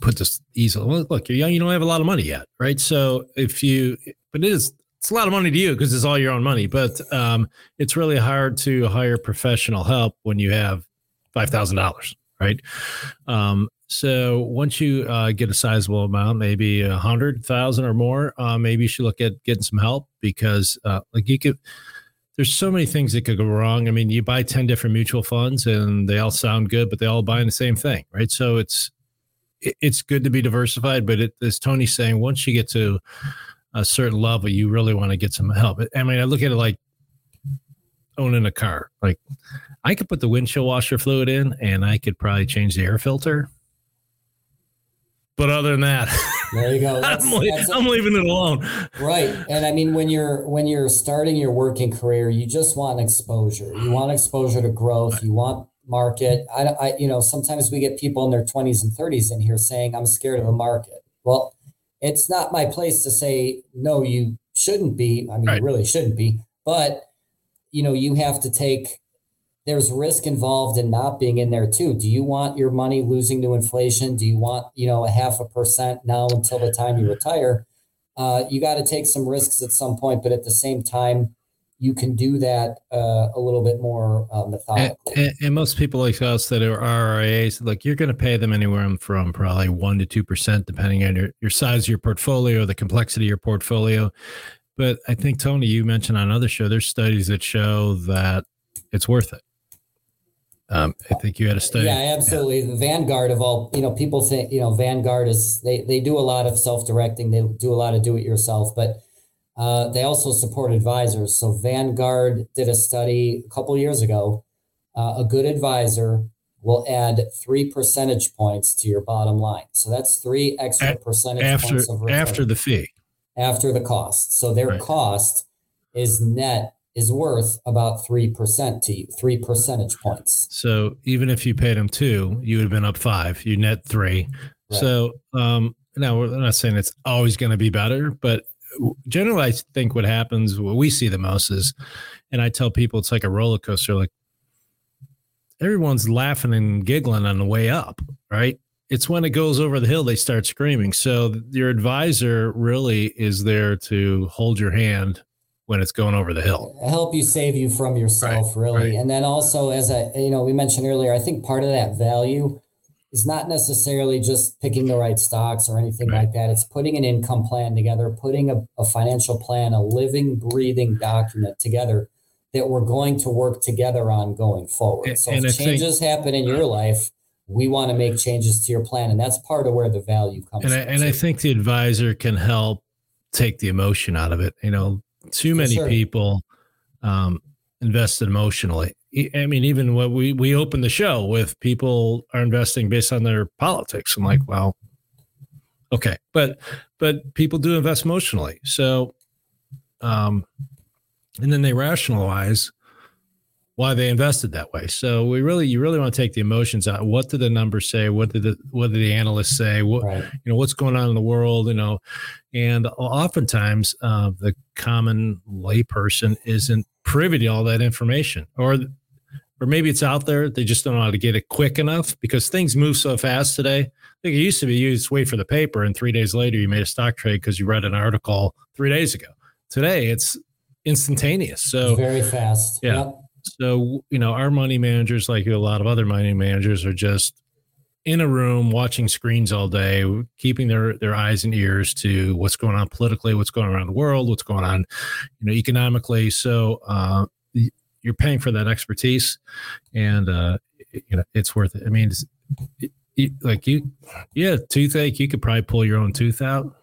put 0.00 0.18
this 0.18 0.40
easily. 0.54 0.86
Well, 0.86 1.06
look, 1.10 1.28
you're 1.28 1.38
young. 1.38 1.52
You 1.52 1.60
don't 1.60 1.70
have 1.70 1.82
a 1.82 1.86
lot 1.86 2.00
of 2.00 2.06
money 2.06 2.22
yet, 2.22 2.46
right? 2.58 2.80
So 2.80 3.26
if 3.36 3.62
you, 3.62 3.96
but 4.32 4.44
it 4.44 4.48
is, 4.48 4.72
it's 4.98 5.10
a 5.10 5.14
lot 5.14 5.26
of 5.26 5.32
money 5.32 5.50
to 5.50 5.58
you 5.58 5.72
because 5.72 5.92
it's 5.92 6.04
all 6.04 6.16
your 6.16 6.32
own 6.32 6.42
money. 6.42 6.66
But 6.66 7.00
um, 7.12 7.48
it's 7.78 7.96
really 7.96 8.16
hard 8.16 8.56
to 8.58 8.86
hire 8.86 9.18
professional 9.18 9.82
help 9.84 10.16
when 10.22 10.38
you 10.38 10.52
have 10.52 10.84
five 11.32 11.50
thousand 11.50 11.76
dollars, 11.76 12.14
right? 12.40 12.60
Um, 13.26 13.68
so 13.88 14.40
once 14.40 14.80
you 14.80 15.04
uh, 15.04 15.32
get 15.32 15.50
a 15.50 15.54
sizable 15.54 16.04
amount, 16.04 16.38
maybe 16.38 16.80
a 16.80 16.96
hundred 16.96 17.44
thousand 17.44 17.84
or 17.84 17.92
more, 17.92 18.32
uh, 18.38 18.56
maybe 18.56 18.84
you 18.84 18.88
should 18.88 19.04
look 19.04 19.20
at 19.20 19.42
getting 19.44 19.62
some 19.62 19.78
help 19.78 20.08
because, 20.20 20.78
uh, 20.84 21.00
like, 21.12 21.28
you 21.28 21.38
could. 21.38 21.58
There's 22.36 22.54
so 22.54 22.70
many 22.70 22.86
things 22.86 23.12
that 23.12 23.26
could 23.26 23.36
go 23.36 23.44
wrong. 23.44 23.88
I 23.88 23.90
mean, 23.90 24.08
you 24.08 24.22
buy 24.22 24.42
ten 24.42 24.66
different 24.66 24.94
mutual 24.94 25.22
funds 25.22 25.66
and 25.66 26.08
they 26.08 26.18
all 26.18 26.30
sound 26.30 26.70
good, 26.70 26.88
but 26.88 26.98
they 26.98 27.04
all 27.04 27.22
buy 27.22 27.40
in 27.40 27.46
the 27.46 27.52
same 27.52 27.76
thing, 27.76 28.04
right? 28.10 28.30
So 28.30 28.56
it's 28.56 28.90
it's 29.60 30.00
good 30.02 30.24
to 30.24 30.30
be 30.30 30.42
diversified, 30.42 31.06
but 31.06 31.20
it, 31.20 31.34
as 31.42 31.58
Tony's 31.58 31.94
saying, 31.94 32.18
once 32.18 32.46
you 32.46 32.52
get 32.52 32.68
to 32.70 32.98
a 33.74 33.84
certain 33.84 34.18
level, 34.18 34.48
you 34.48 34.68
really 34.68 34.94
want 34.94 35.10
to 35.10 35.16
get 35.16 35.32
some 35.32 35.50
help. 35.50 35.80
I 35.94 36.02
mean, 36.02 36.18
I 36.18 36.24
look 36.24 36.42
at 36.42 36.50
it 36.50 36.56
like 36.56 36.78
owning 38.18 38.46
a 38.46 38.50
car. 38.50 38.90
Like 39.02 39.18
I 39.84 39.94
could 39.94 40.08
put 40.08 40.20
the 40.20 40.28
windshield 40.28 40.66
washer 40.66 40.98
fluid 40.98 41.28
in 41.28 41.54
and 41.60 41.84
I 41.84 41.98
could 41.98 42.18
probably 42.18 42.46
change 42.46 42.76
the 42.76 42.84
air 42.84 42.98
filter. 42.98 43.50
But 45.36 45.50
other 45.50 45.72
than 45.72 45.80
that, 45.80 46.08
there 46.52 46.74
you 46.74 46.80
go. 46.80 47.00
That's, 47.00 47.24
I'm, 47.32 47.44
that's 47.44 47.70
I'm 47.70 47.86
leaving 47.86 48.14
it 48.14 48.24
alone. 48.24 48.68
Right. 49.00 49.34
And 49.48 49.64
I 49.64 49.72
mean, 49.72 49.94
when 49.94 50.10
you're 50.10 50.46
when 50.46 50.66
you're 50.66 50.90
starting 50.90 51.36
your 51.36 51.50
working 51.50 51.90
career, 51.90 52.28
you 52.28 52.46
just 52.46 52.76
want 52.76 53.00
exposure. 53.00 53.74
You 53.74 53.90
want 53.90 54.12
exposure 54.12 54.60
to 54.60 54.68
growth. 54.68 55.22
You 55.22 55.32
want 55.32 55.68
market. 55.86 56.46
I, 56.56 56.64
I, 56.64 56.96
you 56.98 57.08
know, 57.08 57.20
sometimes 57.20 57.70
we 57.70 57.80
get 57.80 57.98
people 57.98 58.24
in 58.24 58.30
their 58.30 58.44
20s 58.44 58.82
and 58.82 58.92
30s 58.92 59.32
in 59.32 59.40
here 59.40 59.58
saying, 59.58 59.94
I'm 59.94 60.06
scared 60.06 60.38
of 60.38 60.46
the 60.46 60.52
market. 60.52 61.04
Well, 61.24 61.54
it's 62.00 62.28
not 62.28 62.52
my 62.52 62.66
place 62.66 63.02
to 63.04 63.10
say, 63.10 63.62
no, 63.74 64.02
you 64.02 64.38
shouldn't 64.54 64.96
be. 64.96 65.28
I 65.32 65.36
mean, 65.36 65.46
right. 65.46 65.58
you 65.58 65.64
really 65.64 65.84
shouldn't 65.84 66.16
be. 66.16 66.40
But, 66.64 67.10
you 67.70 67.82
know, 67.82 67.92
you 67.92 68.14
have 68.14 68.40
to 68.40 68.50
take, 68.50 69.00
there's 69.64 69.92
risk 69.92 70.26
involved 70.26 70.78
in 70.78 70.90
not 70.90 71.20
being 71.20 71.38
in 71.38 71.50
there 71.50 71.70
too. 71.70 71.94
Do 71.94 72.08
you 72.08 72.24
want 72.24 72.58
your 72.58 72.70
money 72.70 73.02
losing 73.02 73.40
to 73.42 73.54
inflation? 73.54 74.16
Do 74.16 74.26
you 74.26 74.38
want, 74.38 74.66
you 74.74 74.86
know, 74.86 75.04
a 75.04 75.10
half 75.10 75.38
a 75.40 75.44
percent 75.44 76.00
now 76.04 76.28
until 76.28 76.58
the 76.58 76.72
time 76.72 76.98
you 76.98 77.08
retire? 77.08 77.66
Uh, 78.16 78.44
you 78.50 78.60
got 78.60 78.74
to 78.74 78.84
take 78.84 79.06
some 79.06 79.28
risks 79.28 79.62
at 79.62 79.70
some 79.70 79.96
point, 79.96 80.22
but 80.22 80.32
at 80.32 80.44
the 80.44 80.50
same 80.50 80.82
time, 80.82 81.34
you 81.78 81.94
can 81.94 82.14
do 82.14 82.38
that 82.38 82.78
uh, 82.92 83.28
a 83.34 83.40
little 83.40 83.62
bit 83.62 83.80
more 83.80 84.28
uh, 84.30 84.44
methodically. 84.46 85.14
And, 85.16 85.32
and, 85.40 85.54
most 85.54 85.76
people 85.76 85.98
like 85.98 86.22
us 86.22 86.48
that 86.48 86.62
are 86.62 86.78
RIAs, 86.78 87.60
like 87.60 87.84
you're 87.84 87.96
going 87.96 88.08
to 88.08 88.14
pay 88.14 88.36
them 88.36 88.52
anywhere 88.52 88.88
from 89.00 89.32
probably 89.32 89.68
one 89.68 89.98
to 89.98 90.06
two 90.06 90.22
percent, 90.22 90.66
depending 90.66 91.02
on 91.02 91.16
your, 91.16 91.30
your 91.40 91.50
size 91.50 91.84
of 91.84 91.88
your 91.88 91.98
portfolio, 91.98 92.64
the 92.64 92.74
complexity 92.74 93.24
of 93.24 93.30
your 93.30 93.36
portfolio. 93.36 94.12
But 94.76 95.00
I 95.08 95.14
think 95.14 95.40
Tony, 95.40 95.66
you 95.66 95.84
mentioned 95.84 96.16
on 96.16 96.28
another 96.28 96.48
show, 96.48 96.68
there's 96.68 96.86
studies 96.86 97.26
that 97.26 97.42
show 97.42 97.94
that 97.94 98.44
it's 98.92 99.08
worth 99.08 99.32
it. 99.32 99.42
Um, 100.72 100.94
I 101.10 101.14
think 101.14 101.38
you 101.38 101.48
had 101.48 101.58
a 101.58 101.60
study. 101.60 101.84
Yeah, 101.84 102.14
absolutely. 102.16 102.60
Yeah. 102.60 102.76
Vanguard 102.76 103.30
of 103.30 103.42
all, 103.42 103.70
you 103.74 103.82
know, 103.82 103.92
people 103.92 104.26
think, 104.26 104.50
you 104.50 104.58
know, 104.58 104.74
Vanguard 104.74 105.28
is 105.28 105.60
they 105.60 105.82
they 105.82 106.00
do 106.00 106.18
a 106.18 106.20
lot 106.20 106.46
of 106.46 106.58
self 106.58 106.86
directing. 106.86 107.30
They 107.30 107.42
do 107.42 107.72
a 107.72 107.76
lot 107.76 107.94
of 107.94 108.02
do 108.02 108.16
it 108.16 108.24
yourself, 108.24 108.74
but 108.74 109.02
uh, 109.56 109.88
they 109.88 110.02
also 110.02 110.32
support 110.32 110.72
advisors. 110.72 111.38
So 111.38 111.52
Vanguard 111.52 112.48
did 112.54 112.70
a 112.70 112.74
study 112.74 113.42
a 113.46 113.48
couple 113.50 113.76
years 113.76 114.00
ago. 114.00 114.44
Uh, 114.96 115.16
a 115.18 115.24
good 115.24 115.44
advisor 115.44 116.24
will 116.62 116.86
add 116.88 117.20
three 117.34 117.70
percentage 117.70 118.34
points 118.34 118.74
to 118.76 118.88
your 118.88 119.02
bottom 119.02 119.36
line. 119.36 119.66
So 119.72 119.90
that's 119.90 120.20
three 120.20 120.56
extra 120.58 120.96
percentage 120.96 121.44
after, 121.44 121.68
points 121.68 121.90
of 121.90 122.08
after 122.08 122.46
the 122.46 122.56
fee, 122.56 122.92
after 123.36 123.72
the 123.74 123.80
cost. 123.80 124.38
So 124.38 124.54
their 124.54 124.68
right. 124.68 124.80
cost 124.80 125.46
is 125.92 126.22
net 126.22 126.74
is 126.94 127.10
worth 127.10 127.58
about 127.66 128.04
three 128.06 128.30
percent 128.30 128.82
to 128.84 128.92
you, 128.92 129.06
three 129.18 129.38
percentage 129.38 129.98
points. 130.00 130.48
So 130.50 130.96
even 131.04 131.30
if 131.30 131.46
you 131.46 131.54
paid 131.54 131.76
them 131.76 131.88
two, 131.88 132.38
you 132.42 132.58
would 132.58 132.64
have 132.64 132.70
been 132.70 132.84
up 132.84 132.98
five. 132.98 133.44
You 133.44 133.56
net 133.56 133.84
three. 133.86 134.28
Right. 134.70 134.80
So 134.80 135.12
um, 135.34 135.74
now 135.96 136.18
we're 136.18 136.26
not 136.28 136.54
saying 136.54 136.76
it's 136.76 136.92
always 137.04 137.36
going 137.36 137.50
to 137.50 137.56
be 137.56 137.70
better, 137.70 138.10
but 138.10 138.44
generally, 139.08 139.42
I 139.42 139.52
think 139.74 139.94
what 139.94 140.04
happens, 140.04 140.58
what 140.60 140.76
we 140.76 140.90
see 140.90 141.08
the 141.08 141.18
most 141.18 141.50
is, 141.50 141.74
and 142.30 142.40
I 142.40 142.48
tell 142.48 142.70
people 142.70 142.98
it's 142.98 143.12
like 143.12 143.24
a 143.24 143.30
roller 143.30 143.58
coaster. 143.58 143.94
Like 143.94 144.10
everyone's 145.60 146.08
laughing 146.08 146.54
and 146.54 146.84
giggling 146.84 147.26
on 147.26 147.38
the 147.38 147.44
way 147.44 147.70
up, 147.70 148.00
right? 148.30 148.58
It's 148.90 149.08
when 149.08 149.24
it 149.24 149.30
goes 149.30 149.58
over 149.58 149.80
the 149.80 149.86
hill 149.86 150.04
they 150.04 150.16
start 150.16 150.44
screaming. 150.44 150.92
So 150.92 151.34
your 151.50 151.70
advisor 151.70 152.52
really 152.52 153.06
is 153.16 153.44
there 153.44 153.76
to 153.76 154.26
hold 154.26 154.58
your 154.58 154.70
hand 154.70 155.22
when 155.66 155.80
it's 155.80 155.92
going 155.92 156.14
over 156.14 156.34
the 156.34 156.42
hill. 156.42 156.76
Help 156.84 157.14
you 157.14 157.22
save 157.22 157.54
you 157.54 157.70
from 157.70 157.96
yourself, 157.96 158.56
right, 158.56 158.62
really. 158.62 158.90
Right. 158.90 158.94
And 158.94 159.08
then 159.08 159.24
also, 159.24 159.70
as 159.70 159.90
I, 159.90 160.10
you 160.16 160.30
know, 160.30 160.42
we 160.42 160.52
mentioned 160.52 160.86
earlier, 160.86 161.12
I 161.14 161.18
think 161.18 161.44
part 161.44 161.62
of 161.62 161.70
that 161.70 161.96
value 161.96 162.60
is 163.12 163.26
not 163.26 163.48
necessarily 163.48 164.20
just 164.20 164.60
picking 164.60 164.86
the 164.86 164.96
right 164.96 165.18
stocks 165.18 165.68
or 165.68 165.78
anything 165.78 166.08
right. 166.08 166.22
like 166.22 166.32
that. 166.32 166.50
It's 166.50 166.64
putting 166.64 166.96
an 166.96 167.04
income 167.04 167.44
plan 167.44 167.74
together, 167.74 168.10
putting 168.10 168.50
a, 168.50 168.66
a, 168.78 168.84
financial 168.84 169.38
plan, 169.38 169.74
a 169.74 169.82
living, 169.82 170.36
breathing 170.36 170.96
document 170.96 171.58
together 171.58 172.08
that 172.54 172.68
we're 172.68 172.84
going 172.84 173.18
to 173.20 173.28
work 173.28 173.62
together 173.62 174.10
on 174.10 174.34
going 174.34 174.66
forward. 174.66 175.10
And, 175.10 175.18
so 175.18 175.30
and 175.30 175.44
if 175.44 175.60
I 175.60 175.64
changes 175.64 175.98
think, 175.98 176.10
happen 176.10 176.34
in 176.34 176.46
your 176.46 176.64
life, 176.64 177.10
we 177.46 177.68
want 177.68 177.90
to 177.90 177.96
make 177.96 178.18
changes 178.18 178.64
to 178.66 178.72
your 178.72 178.84
plan. 178.84 179.10
And 179.10 179.20
that's 179.20 179.38
part 179.38 179.66
of 179.66 179.74
where 179.74 179.88
the 179.88 180.00
value 180.00 180.42
comes 180.44 180.64
and 180.64 180.72
I, 180.72 180.78
and 180.78 181.04
I 181.04 181.12
think 181.12 181.40
the 181.40 181.50
advisor 181.50 182.14
can 182.14 182.36
help 182.36 182.82
take 183.32 183.58
the 183.58 183.68
emotion 183.68 184.16
out 184.16 184.32
of 184.32 184.40
it. 184.40 184.54
You 184.62 184.70
know, 184.70 185.02
too 185.30 185.54
many 185.54 185.74
sure. 185.74 185.88
people 185.88 186.42
um, 187.02 187.40
invested 187.80 188.28
emotionally 188.28 188.94
I 189.34 189.46
mean, 189.46 189.64
even 189.64 189.94
what 189.94 190.10
we 190.10 190.32
we 190.32 190.54
opened 190.54 190.84
the 190.84 190.88
show 190.88 191.26
with 191.26 191.58
people 191.60 192.24
are 192.32 192.40
investing 192.40 192.88
based 192.88 193.12
on 193.12 193.24
their 193.24 193.46
politics. 193.58 194.16
I'm 194.16 194.24
like, 194.24 194.40
well, 194.48 194.74
okay, 195.92 196.16
but 196.32 196.58
but 196.98 197.34
people 197.34 197.58
do 197.58 197.76
invest 197.76 198.06
emotionally. 198.06 198.58
So, 198.64 199.14
um, 200.00 200.46
and 201.42 201.52
then 201.52 201.60
they 201.60 201.74
rationalize 201.74 202.72
why 203.76 203.94
they 203.94 204.08
invested 204.08 204.52
that 204.52 204.72
way. 204.72 204.86
So 204.86 205.24
we 205.24 205.40
really, 205.40 205.66
you 205.66 205.80
really 205.80 205.98
want 205.98 206.12
to 206.12 206.16
take 206.20 206.34
the 206.34 206.40
emotions 206.40 206.86
out. 206.86 207.06
What 207.06 207.30
do 207.30 207.38
the 207.38 207.48
numbers 207.48 207.88
say? 207.88 208.10
What 208.10 208.32
did 208.32 208.42
the 208.42 208.56
what 208.70 208.92
did 208.92 209.00
the 209.00 209.12
analysts 209.12 209.56
say? 209.56 209.82
What 209.82 210.04
right. 210.04 210.24
you 210.44 210.52
know, 210.52 210.56
what's 210.56 210.74
going 210.74 210.96
on 210.96 211.08
in 211.08 211.14
the 211.14 211.22
world? 211.22 211.68
You 211.68 211.74
know, 211.74 211.98
and 212.52 212.86
oftentimes 212.86 213.94
uh, 214.02 214.32
the 214.38 214.54
common 214.76 215.40
layperson 215.50 216.36
isn't 216.44 216.86
privy 217.04 217.38
to 217.38 217.46
all 217.46 217.64
that 217.64 217.80
information, 217.80 218.46
or 218.58 218.76
or 219.60 219.66
maybe 219.66 219.88
it's 219.88 220.02
out 220.02 220.26
there. 220.26 220.50
They 220.50 220.64
just 220.64 220.84
don't 220.84 220.94
know 220.94 221.02
how 221.02 221.10
to 221.10 221.18
get 221.18 221.36
it 221.36 221.48
quick 221.48 221.78
enough 221.78 222.18
because 222.20 222.48
things 222.48 222.76
move 222.76 222.96
so 222.96 223.16
fast 223.16 223.56
today. 223.56 223.80
I 223.80 224.18
think 224.22 224.34
it 224.34 224.40
used 224.40 224.60
to 224.60 224.66
be 224.66 224.74
you 224.74 224.92
just 224.92 225.10
wait 225.10 225.28
for 225.28 225.36
the 225.36 225.44
paper 225.44 225.82
and 225.82 225.96
three 225.96 226.12
days 226.12 226.34
later 226.34 226.58
you 226.58 226.68
made 226.68 226.82
a 226.82 226.86
stock 226.86 227.16
trade 227.16 227.40
because 227.40 227.58
you 227.58 227.66
read 227.66 227.84
an 227.84 227.94
article 227.94 228.54
three 228.74 228.90
days 228.90 229.14
ago. 229.14 229.28
Today 229.70 230.08
it's 230.08 230.36
instantaneous. 230.84 231.62
So 231.62 231.94
very 231.94 232.22
fast. 232.22 232.80
Yeah. 232.82 233.04
Yep. 233.04 233.21
So, 233.42 234.04
you 234.10 234.18
know, 234.18 234.32
our 234.32 234.50
money 234.50 234.78
managers, 234.78 235.28
like 235.28 235.46
a 235.46 235.56
lot 235.56 235.80
of 235.80 235.86
other 235.86 236.06
money 236.06 236.32
managers, 236.32 236.84
are 236.84 236.92
just 236.92 237.34
in 238.04 238.20
a 238.20 238.26
room 238.26 238.70
watching 238.70 239.08
screens 239.08 239.52
all 239.52 239.68
day, 239.68 240.04
keeping 240.38 240.68
their 240.68 240.94
their 240.98 241.14
eyes 241.14 241.44
and 241.44 241.54
ears 241.54 241.94
to 241.94 242.34
what's 242.36 242.56
going 242.56 242.76
on 242.76 242.88
politically, 242.88 243.34
what's 243.34 243.50
going 243.50 243.66
on 243.66 243.74
around 243.74 243.86
the 243.86 243.92
world, 243.92 244.28
what's 244.28 244.42
going 244.42 244.64
on, 244.64 244.84
you 245.40 245.46
know, 245.46 245.52
economically. 245.52 246.30
So 246.30 246.80
uh, 246.86 247.26
you're 248.02 248.14
paying 248.14 248.38
for 248.38 248.50
that 248.50 248.66
expertise, 248.66 249.38
and 249.94 250.28
uh, 250.28 250.58
you 250.92 251.16
know 251.16 251.24
it's 251.34 251.54
worth 251.54 251.74
it. 251.74 251.84
I 251.86 251.90
mean, 251.90 252.10
it, 253.16 253.32
like 253.42 253.66
you, 253.66 253.90
yeah, 254.34 254.56
toothache, 254.68 255.18
you 255.20 255.28
could 255.28 255.40
probably 255.40 255.62
pull 255.62 255.84
your 255.84 255.98
own 255.98 256.12
tooth 256.12 256.42
out. 256.42 256.76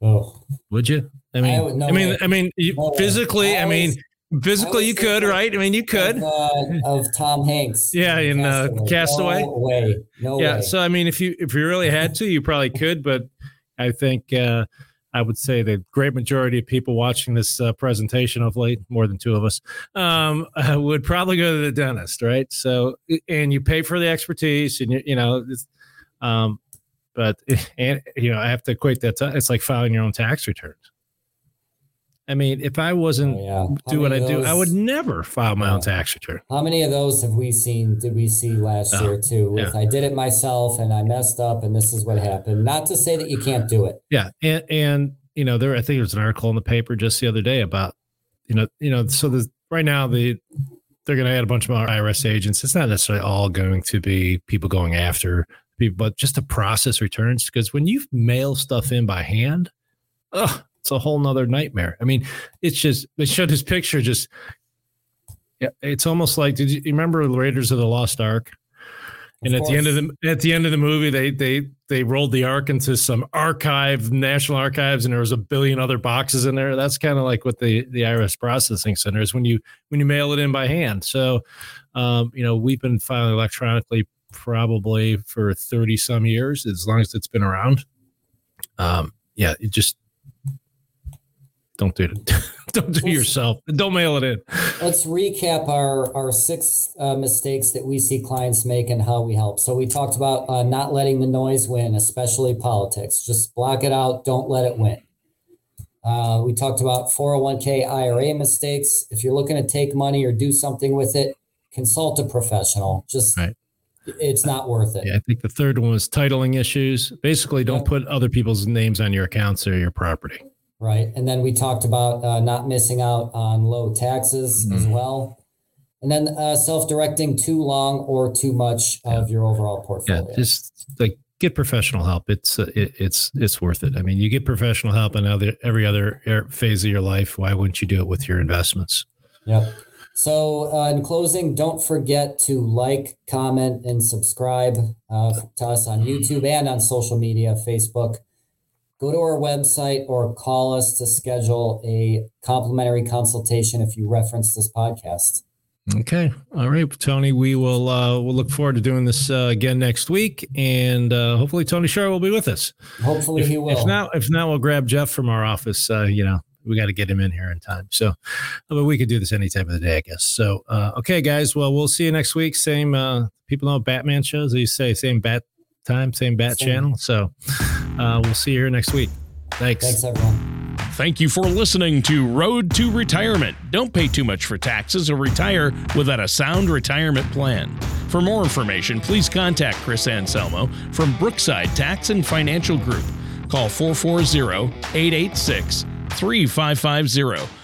Oh, 0.00 0.42
would 0.70 0.88
you? 0.88 1.10
I 1.34 1.40
mean, 1.40 1.60
I, 1.60 1.72
no 1.72 1.88
I 1.88 1.92
mean, 1.92 2.08
way. 2.10 2.18
I 2.20 2.26
mean, 2.26 2.50
you, 2.56 2.74
no 2.74 2.92
physically, 2.92 3.56
I, 3.56 3.62
I 3.62 3.64
mean, 3.64 3.94
Physically, 4.42 4.86
you 4.86 4.94
could, 4.94 5.22
right? 5.22 5.54
I 5.54 5.58
mean, 5.58 5.74
you 5.74 5.84
could. 5.84 6.16
Of, 6.16 6.22
uh, 6.22 6.80
of 6.84 7.06
Tom 7.16 7.46
Hanks. 7.46 7.90
yeah, 7.94 8.18
in 8.18 8.38
Castaway. 8.38 8.80
Uh, 8.80 8.84
Castaway. 8.86 9.42
No 9.42 9.58
way. 9.58 9.96
No 10.20 10.40
yeah. 10.40 10.56
Way. 10.56 10.62
So, 10.62 10.78
I 10.78 10.88
mean, 10.88 11.06
if 11.06 11.20
you 11.20 11.34
if 11.38 11.54
you 11.54 11.66
really 11.66 11.90
had 11.90 12.14
to, 12.16 12.26
you 12.26 12.42
probably 12.42 12.70
could. 12.70 13.02
But 13.02 13.22
I 13.78 13.90
think 13.90 14.32
uh, 14.32 14.66
I 15.14 15.22
would 15.22 15.38
say 15.38 15.62
the 15.62 15.84
great 15.92 16.12
majority 16.12 16.58
of 16.58 16.66
people 16.66 16.96
watching 16.96 17.34
this 17.34 17.60
uh, 17.60 17.72
presentation, 17.72 18.48
late, 18.54 18.80
more 18.88 19.06
than 19.06 19.16
two 19.16 19.34
of 19.34 19.44
us, 19.44 19.60
um, 19.94 20.46
uh, 20.56 20.76
would 20.80 21.04
probably 21.04 21.36
go 21.36 21.52
to 21.52 21.62
the 21.62 21.72
dentist, 21.72 22.20
right? 22.20 22.52
So, 22.52 22.96
and 23.28 23.52
you 23.52 23.60
pay 23.60 23.82
for 23.82 24.00
the 24.00 24.08
expertise, 24.08 24.80
and 24.80 24.92
you, 24.92 25.02
you 25.06 25.16
know, 25.16 25.44
um, 26.20 26.58
but 27.14 27.38
and 27.78 28.02
you 28.16 28.32
know, 28.32 28.38
I 28.38 28.48
have 28.48 28.64
to 28.64 28.72
equate 28.72 29.00
that 29.02 29.16
to 29.16 29.34
it's 29.34 29.48
like 29.48 29.62
filing 29.62 29.94
your 29.94 30.02
own 30.02 30.12
tax 30.12 30.48
returns. 30.48 30.90
I 32.26 32.34
mean, 32.34 32.60
if 32.62 32.78
I 32.78 32.94
wasn't 32.94 33.36
oh, 33.36 33.44
yeah. 33.70 33.92
do 33.92 34.00
what 34.00 34.12
I 34.12 34.18
those, 34.18 34.28
do, 34.28 34.44
I 34.44 34.54
would 34.54 34.72
never 34.72 35.22
file 35.22 35.56
my 35.56 35.66
yeah. 35.66 35.74
own 35.74 35.80
tax 35.82 36.14
return. 36.14 36.40
How 36.48 36.62
many 36.62 36.82
of 36.82 36.90
those 36.90 37.20
have 37.22 37.32
we 37.32 37.52
seen? 37.52 37.98
Did 37.98 38.14
we 38.14 38.28
see 38.28 38.52
last 38.52 38.94
uh, 38.94 39.02
year 39.02 39.20
too? 39.20 39.50
With 39.50 39.74
yeah. 39.74 39.80
I 39.80 39.84
did 39.84 40.04
it 40.04 40.14
myself 40.14 40.78
and 40.78 40.92
I 40.92 41.02
messed 41.02 41.38
up, 41.38 41.62
and 41.62 41.76
this 41.76 41.92
is 41.92 42.04
what 42.04 42.18
happened. 42.18 42.64
Not 42.64 42.86
to 42.86 42.96
say 42.96 43.16
that 43.16 43.28
you 43.28 43.38
can't 43.38 43.68
do 43.68 43.84
it. 43.84 44.02
Yeah, 44.08 44.30
and 44.42 44.64
and 44.70 45.12
you 45.34 45.44
know, 45.44 45.58
there 45.58 45.72
I 45.74 45.82
think 45.82 45.96
there 45.96 46.00
was 46.00 46.14
an 46.14 46.20
article 46.20 46.48
in 46.48 46.56
the 46.56 46.62
paper 46.62 46.96
just 46.96 47.20
the 47.20 47.26
other 47.26 47.42
day 47.42 47.60
about 47.60 47.94
you 48.46 48.54
know, 48.54 48.68
you 48.80 48.90
know, 48.90 49.06
so 49.06 49.28
the 49.28 49.48
right 49.70 49.84
now 49.84 50.06
the 50.06 50.38
they're 51.04 51.16
going 51.16 51.28
to 51.28 51.34
add 51.34 51.44
a 51.44 51.46
bunch 51.46 51.68
more 51.68 51.86
IRS 51.86 52.28
agents. 52.28 52.64
It's 52.64 52.74
not 52.74 52.88
necessarily 52.88 53.22
all 53.22 53.50
going 53.50 53.82
to 53.82 54.00
be 54.00 54.38
people 54.46 54.70
going 54.70 54.94
after 54.94 55.46
people, 55.78 55.96
but 55.96 56.16
just 56.16 56.36
to 56.36 56.42
process 56.42 57.00
returns 57.00 57.44
because 57.44 57.72
when 57.74 57.86
you 57.86 58.02
mail 58.10 58.54
stuff 58.54 58.90
in 58.90 59.04
by 59.04 59.22
hand, 59.22 59.70
ugh, 60.32 60.64
it's 60.84 60.90
a 60.90 60.98
whole 60.98 61.18
nother 61.18 61.46
nightmare. 61.46 61.96
I 61.98 62.04
mean, 62.04 62.26
it's 62.60 62.78
just 62.78 63.06
they 63.16 63.24
showed 63.24 63.48
his 63.48 63.62
picture 63.62 64.02
just 64.02 64.28
yeah, 65.58 65.70
it's 65.80 66.06
almost 66.06 66.36
like 66.36 66.56
did 66.56 66.70
you, 66.70 66.82
you 66.84 66.92
remember 66.92 67.26
the 67.26 67.38
Raiders 67.38 67.72
of 67.72 67.78
the 67.78 67.86
Lost 67.86 68.20
Ark? 68.20 68.50
And 69.42 69.54
at 69.54 69.64
the 69.64 69.76
end 69.76 69.86
of 69.86 69.94
the 69.94 70.30
at 70.30 70.40
the 70.40 70.52
end 70.52 70.66
of 70.66 70.72
the 70.72 70.78
movie, 70.78 71.08
they 71.08 71.30
they 71.30 71.68
they 71.88 72.02
rolled 72.02 72.32
the 72.32 72.44
ark 72.44 72.68
into 72.68 72.98
some 72.98 73.26
archive, 73.32 74.12
national 74.12 74.58
archives, 74.58 75.06
and 75.06 75.12
there 75.12 75.20
was 75.20 75.32
a 75.32 75.38
billion 75.38 75.78
other 75.78 75.96
boxes 75.96 76.44
in 76.44 76.54
there. 76.54 76.76
That's 76.76 76.98
kind 76.98 77.18
of 77.18 77.24
like 77.24 77.46
what 77.46 77.58
the 77.58 77.86
the 77.90 78.02
IRS 78.02 78.38
processing 78.38 78.96
center 78.96 79.20
is 79.20 79.32
when 79.32 79.46
you 79.46 79.58
when 79.88 80.00
you 80.00 80.06
mail 80.06 80.32
it 80.32 80.38
in 80.38 80.52
by 80.52 80.66
hand. 80.66 81.04
So, 81.04 81.40
um, 81.94 82.30
you 82.34 82.42
know, 82.42 82.56
we've 82.56 82.80
been 82.80 82.98
filing 82.98 83.34
electronically 83.34 84.06
probably 84.32 85.16
for 85.18 85.52
thirty 85.54 85.96
some 85.96 86.24
years, 86.26 86.66
as 86.66 86.86
long 86.86 87.00
as 87.00 87.14
it's 87.14 87.26
been 87.26 87.42
around. 87.42 87.84
Um, 88.78 89.12
yeah, 89.34 89.54
it 89.60 89.70
just 89.70 89.96
don't 91.76 91.94
do 91.94 92.04
it. 92.04 92.32
don't 92.72 92.92
do 92.92 93.06
it 93.06 93.12
yourself. 93.12 93.60
Don't 93.66 93.92
mail 93.92 94.16
it 94.16 94.24
in. 94.24 94.42
Let's 94.80 95.06
recap 95.06 95.68
our 95.68 96.14
our 96.16 96.32
six 96.32 96.94
uh, 96.98 97.14
mistakes 97.16 97.70
that 97.70 97.84
we 97.84 97.98
see 97.98 98.22
clients 98.22 98.64
make 98.64 98.90
and 98.90 99.02
how 99.02 99.22
we 99.22 99.34
help. 99.34 99.58
So 99.58 99.74
we 99.74 99.86
talked 99.86 100.16
about 100.16 100.48
uh, 100.48 100.62
not 100.62 100.92
letting 100.92 101.20
the 101.20 101.26
noise 101.26 101.68
win, 101.68 101.94
especially 101.94 102.54
politics. 102.54 103.24
Just 103.24 103.54
block 103.54 103.82
it 103.82 103.92
out. 103.92 104.24
Don't 104.24 104.48
let 104.48 104.64
it 104.64 104.78
win. 104.78 105.00
Uh, 106.04 106.42
we 106.44 106.52
talked 106.52 106.80
about 106.80 107.08
401k 107.10 107.88
IRA 107.88 108.34
mistakes. 108.34 109.06
If 109.10 109.24
you're 109.24 109.32
looking 109.32 109.56
to 109.56 109.66
take 109.66 109.94
money 109.94 110.24
or 110.24 110.32
do 110.32 110.52
something 110.52 110.94
with 110.94 111.16
it, 111.16 111.34
consult 111.72 112.20
a 112.20 112.24
professional. 112.24 113.06
Just 113.08 113.38
right. 113.38 113.56
it's 114.06 114.44
not 114.44 114.68
worth 114.68 114.94
it. 114.96 115.04
Yeah, 115.06 115.16
I 115.16 115.20
think 115.20 115.40
the 115.40 115.48
third 115.48 115.78
one 115.78 115.90
was 115.90 116.08
titling 116.08 116.60
issues. 116.60 117.10
Basically, 117.22 117.64
don't 117.64 117.86
put 117.86 118.06
other 118.06 118.28
people's 118.28 118.66
names 118.66 119.00
on 119.00 119.14
your 119.14 119.24
accounts 119.24 119.66
or 119.66 119.78
your 119.78 119.90
property. 119.90 120.44
Right. 120.80 121.08
And 121.14 121.26
then 121.26 121.40
we 121.40 121.52
talked 121.52 121.84
about 121.84 122.24
uh, 122.24 122.40
not 122.40 122.68
missing 122.68 123.00
out 123.00 123.30
on 123.32 123.64
low 123.64 123.94
taxes 123.94 124.66
mm-hmm. 124.66 124.76
as 124.76 124.86
well. 124.86 125.38
And 126.02 126.10
then 126.10 126.28
uh, 126.28 126.56
self 126.56 126.88
directing 126.88 127.38
too 127.38 127.62
long 127.62 128.00
or 128.00 128.34
too 128.34 128.52
much 128.52 129.00
yeah. 129.04 129.18
of 129.18 129.30
your 129.30 129.44
overall 129.44 129.82
portfolio. 129.82 130.26
Yeah, 130.28 130.36
just 130.36 130.86
like 130.98 131.18
get 131.40 131.54
professional 131.54 132.04
help. 132.04 132.28
It's 132.28 132.58
uh, 132.58 132.70
it, 132.74 132.92
it's 132.98 133.30
it's 133.34 133.62
worth 133.62 133.82
it. 133.82 133.96
I 133.96 134.02
mean, 134.02 134.18
you 134.18 134.28
get 134.28 134.44
professional 134.44 134.92
help 134.92 135.16
in 135.16 135.26
other, 135.26 135.54
every 135.62 135.86
other 135.86 136.20
phase 136.50 136.84
of 136.84 136.90
your 136.90 137.00
life. 137.00 137.38
Why 137.38 137.54
wouldn't 137.54 137.80
you 137.80 137.88
do 137.88 138.00
it 138.00 138.06
with 138.06 138.28
your 138.28 138.38
investments? 138.40 139.06
Yep. 139.46 139.72
So, 140.16 140.72
uh, 140.72 140.90
in 140.90 141.02
closing, 141.02 141.56
don't 141.56 141.82
forget 141.82 142.38
to 142.40 142.60
like, 142.60 143.18
comment, 143.28 143.84
and 143.84 144.00
subscribe 144.02 144.76
uh, 145.10 145.32
to 145.56 145.66
us 145.66 145.88
on 145.88 146.04
YouTube 146.04 146.46
and 146.46 146.68
on 146.68 146.80
social 146.80 147.18
media 147.18 147.56
Facebook 147.66 148.18
go 149.00 149.12
to 149.12 149.18
our 149.18 149.38
website 149.38 150.04
or 150.08 150.34
call 150.34 150.74
us 150.74 150.98
to 150.98 151.06
schedule 151.06 151.82
a 151.84 152.26
complimentary 152.44 153.04
consultation 153.04 153.80
if 153.80 153.96
you 153.96 154.08
reference 154.08 154.54
this 154.54 154.70
podcast. 154.74 155.42
Okay. 155.96 156.32
All 156.56 156.70
right, 156.70 156.88
Tony. 156.98 157.32
We 157.32 157.56
will 157.56 157.90
uh, 157.90 158.18
we'll 158.18 158.34
look 158.34 158.48
forward 158.48 158.76
to 158.76 158.80
doing 158.80 159.04
this 159.04 159.28
uh, 159.28 159.48
again 159.50 159.78
next 159.78 160.08
week, 160.08 160.48
and 160.54 161.12
uh, 161.12 161.36
hopefully 161.36 161.66
Tony 161.66 161.88
Shar 161.88 162.08
will 162.08 162.20
be 162.20 162.30
with 162.30 162.48
us. 162.48 162.72
Hopefully 163.02 163.42
if, 163.42 163.48
he 163.48 163.58
will. 163.58 163.76
If 163.76 163.84
not, 163.84 164.16
if 164.16 164.30
not, 164.30 164.48
we'll 164.48 164.58
grab 164.58 164.86
Jeff 164.86 165.10
from 165.10 165.28
our 165.28 165.44
office. 165.44 165.90
Uh, 165.90 166.04
you 166.04 166.24
know, 166.24 166.40
we 166.64 166.74
got 166.74 166.86
to 166.86 166.94
get 166.94 167.10
him 167.10 167.20
in 167.20 167.32
here 167.32 167.50
in 167.50 167.60
time. 167.60 167.88
So, 167.90 168.14
but 168.68 168.84
we 168.84 168.96
could 168.96 169.10
do 169.10 169.18
this 169.18 169.30
any 169.30 169.50
time 169.50 169.68
of 169.68 169.72
the 169.72 169.80
day, 169.80 169.98
I 169.98 170.00
guess. 170.00 170.24
So, 170.24 170.64
uh, 170.68 170.92
okay, 170.98 171.20
guys. 171.20 171.54
Well, 171.54 171.74
we'll 171.74 171.88
see 171.88 172.04
you 172.04 172.12
next 172.12 172.34
week. 172.34 172.56
Same 172.56 172.94
uh, 172.94 173.26
people 173.46 173.68
know 173.68 173.78
Batman 173.78 174.22
shows. 174.22 174.52
They 174.52 174.64
say 174.64 174.94
same 174.94 175.20
bat 175.20 175.44
time, 175.84 176.12
same 176.12 176.36
bat 176.36 176.58
same. 176.58 176.68
channel. 176.68 176.96
So, 176.96 177.32
uh, 177.98 178.20
we'll 178.22 178.34
see 178.34 178.52
you 178.52 178.60
here 178.60 178.70
next 178.70 178.92
week. 178.92 179.10
Thanks. 179.52 179.84
Thanks, 179.84 180.04
everyone. 180.04 180.54
Thank 180.94 181.18
you 181.18 181.28
for 181.28 181.42
listening 181.42 182.02
to 182.02 182.24
Road 182.24 182.70
to 182.76 182.88
Retirement. 182.90 183.56
Don't 183.70 183.92
pay 183.92 184.06
too 184.06 184.22
much 184.22 184.46
for 184.46 184.56
taxes 184.56 185.10
or 185.10 185.16
retire 185.16 185.72
without 185.96 186.20
a 186.20 186.28
sound 186.28 186.70
retirement 186.70 187.28
plan. 187.32 187.76
For 188.08 188.20
more 188.20 188.44
information, 188.44 189.00
please 189.00 189.28
contact 189.28 189.76
Chris 189.78 190.06
Anselmo 190.06 190.68
from 190.92 191.16
Brookside 191.18 191.74
Tax 191.74 192.10
and 192.10 192.24
Financial 192.24 192.78
Group. 192.78 193.04
Call 193.48 193.68
440 193.68 194.72
886 194.96 195.84
3550 196.10 197.63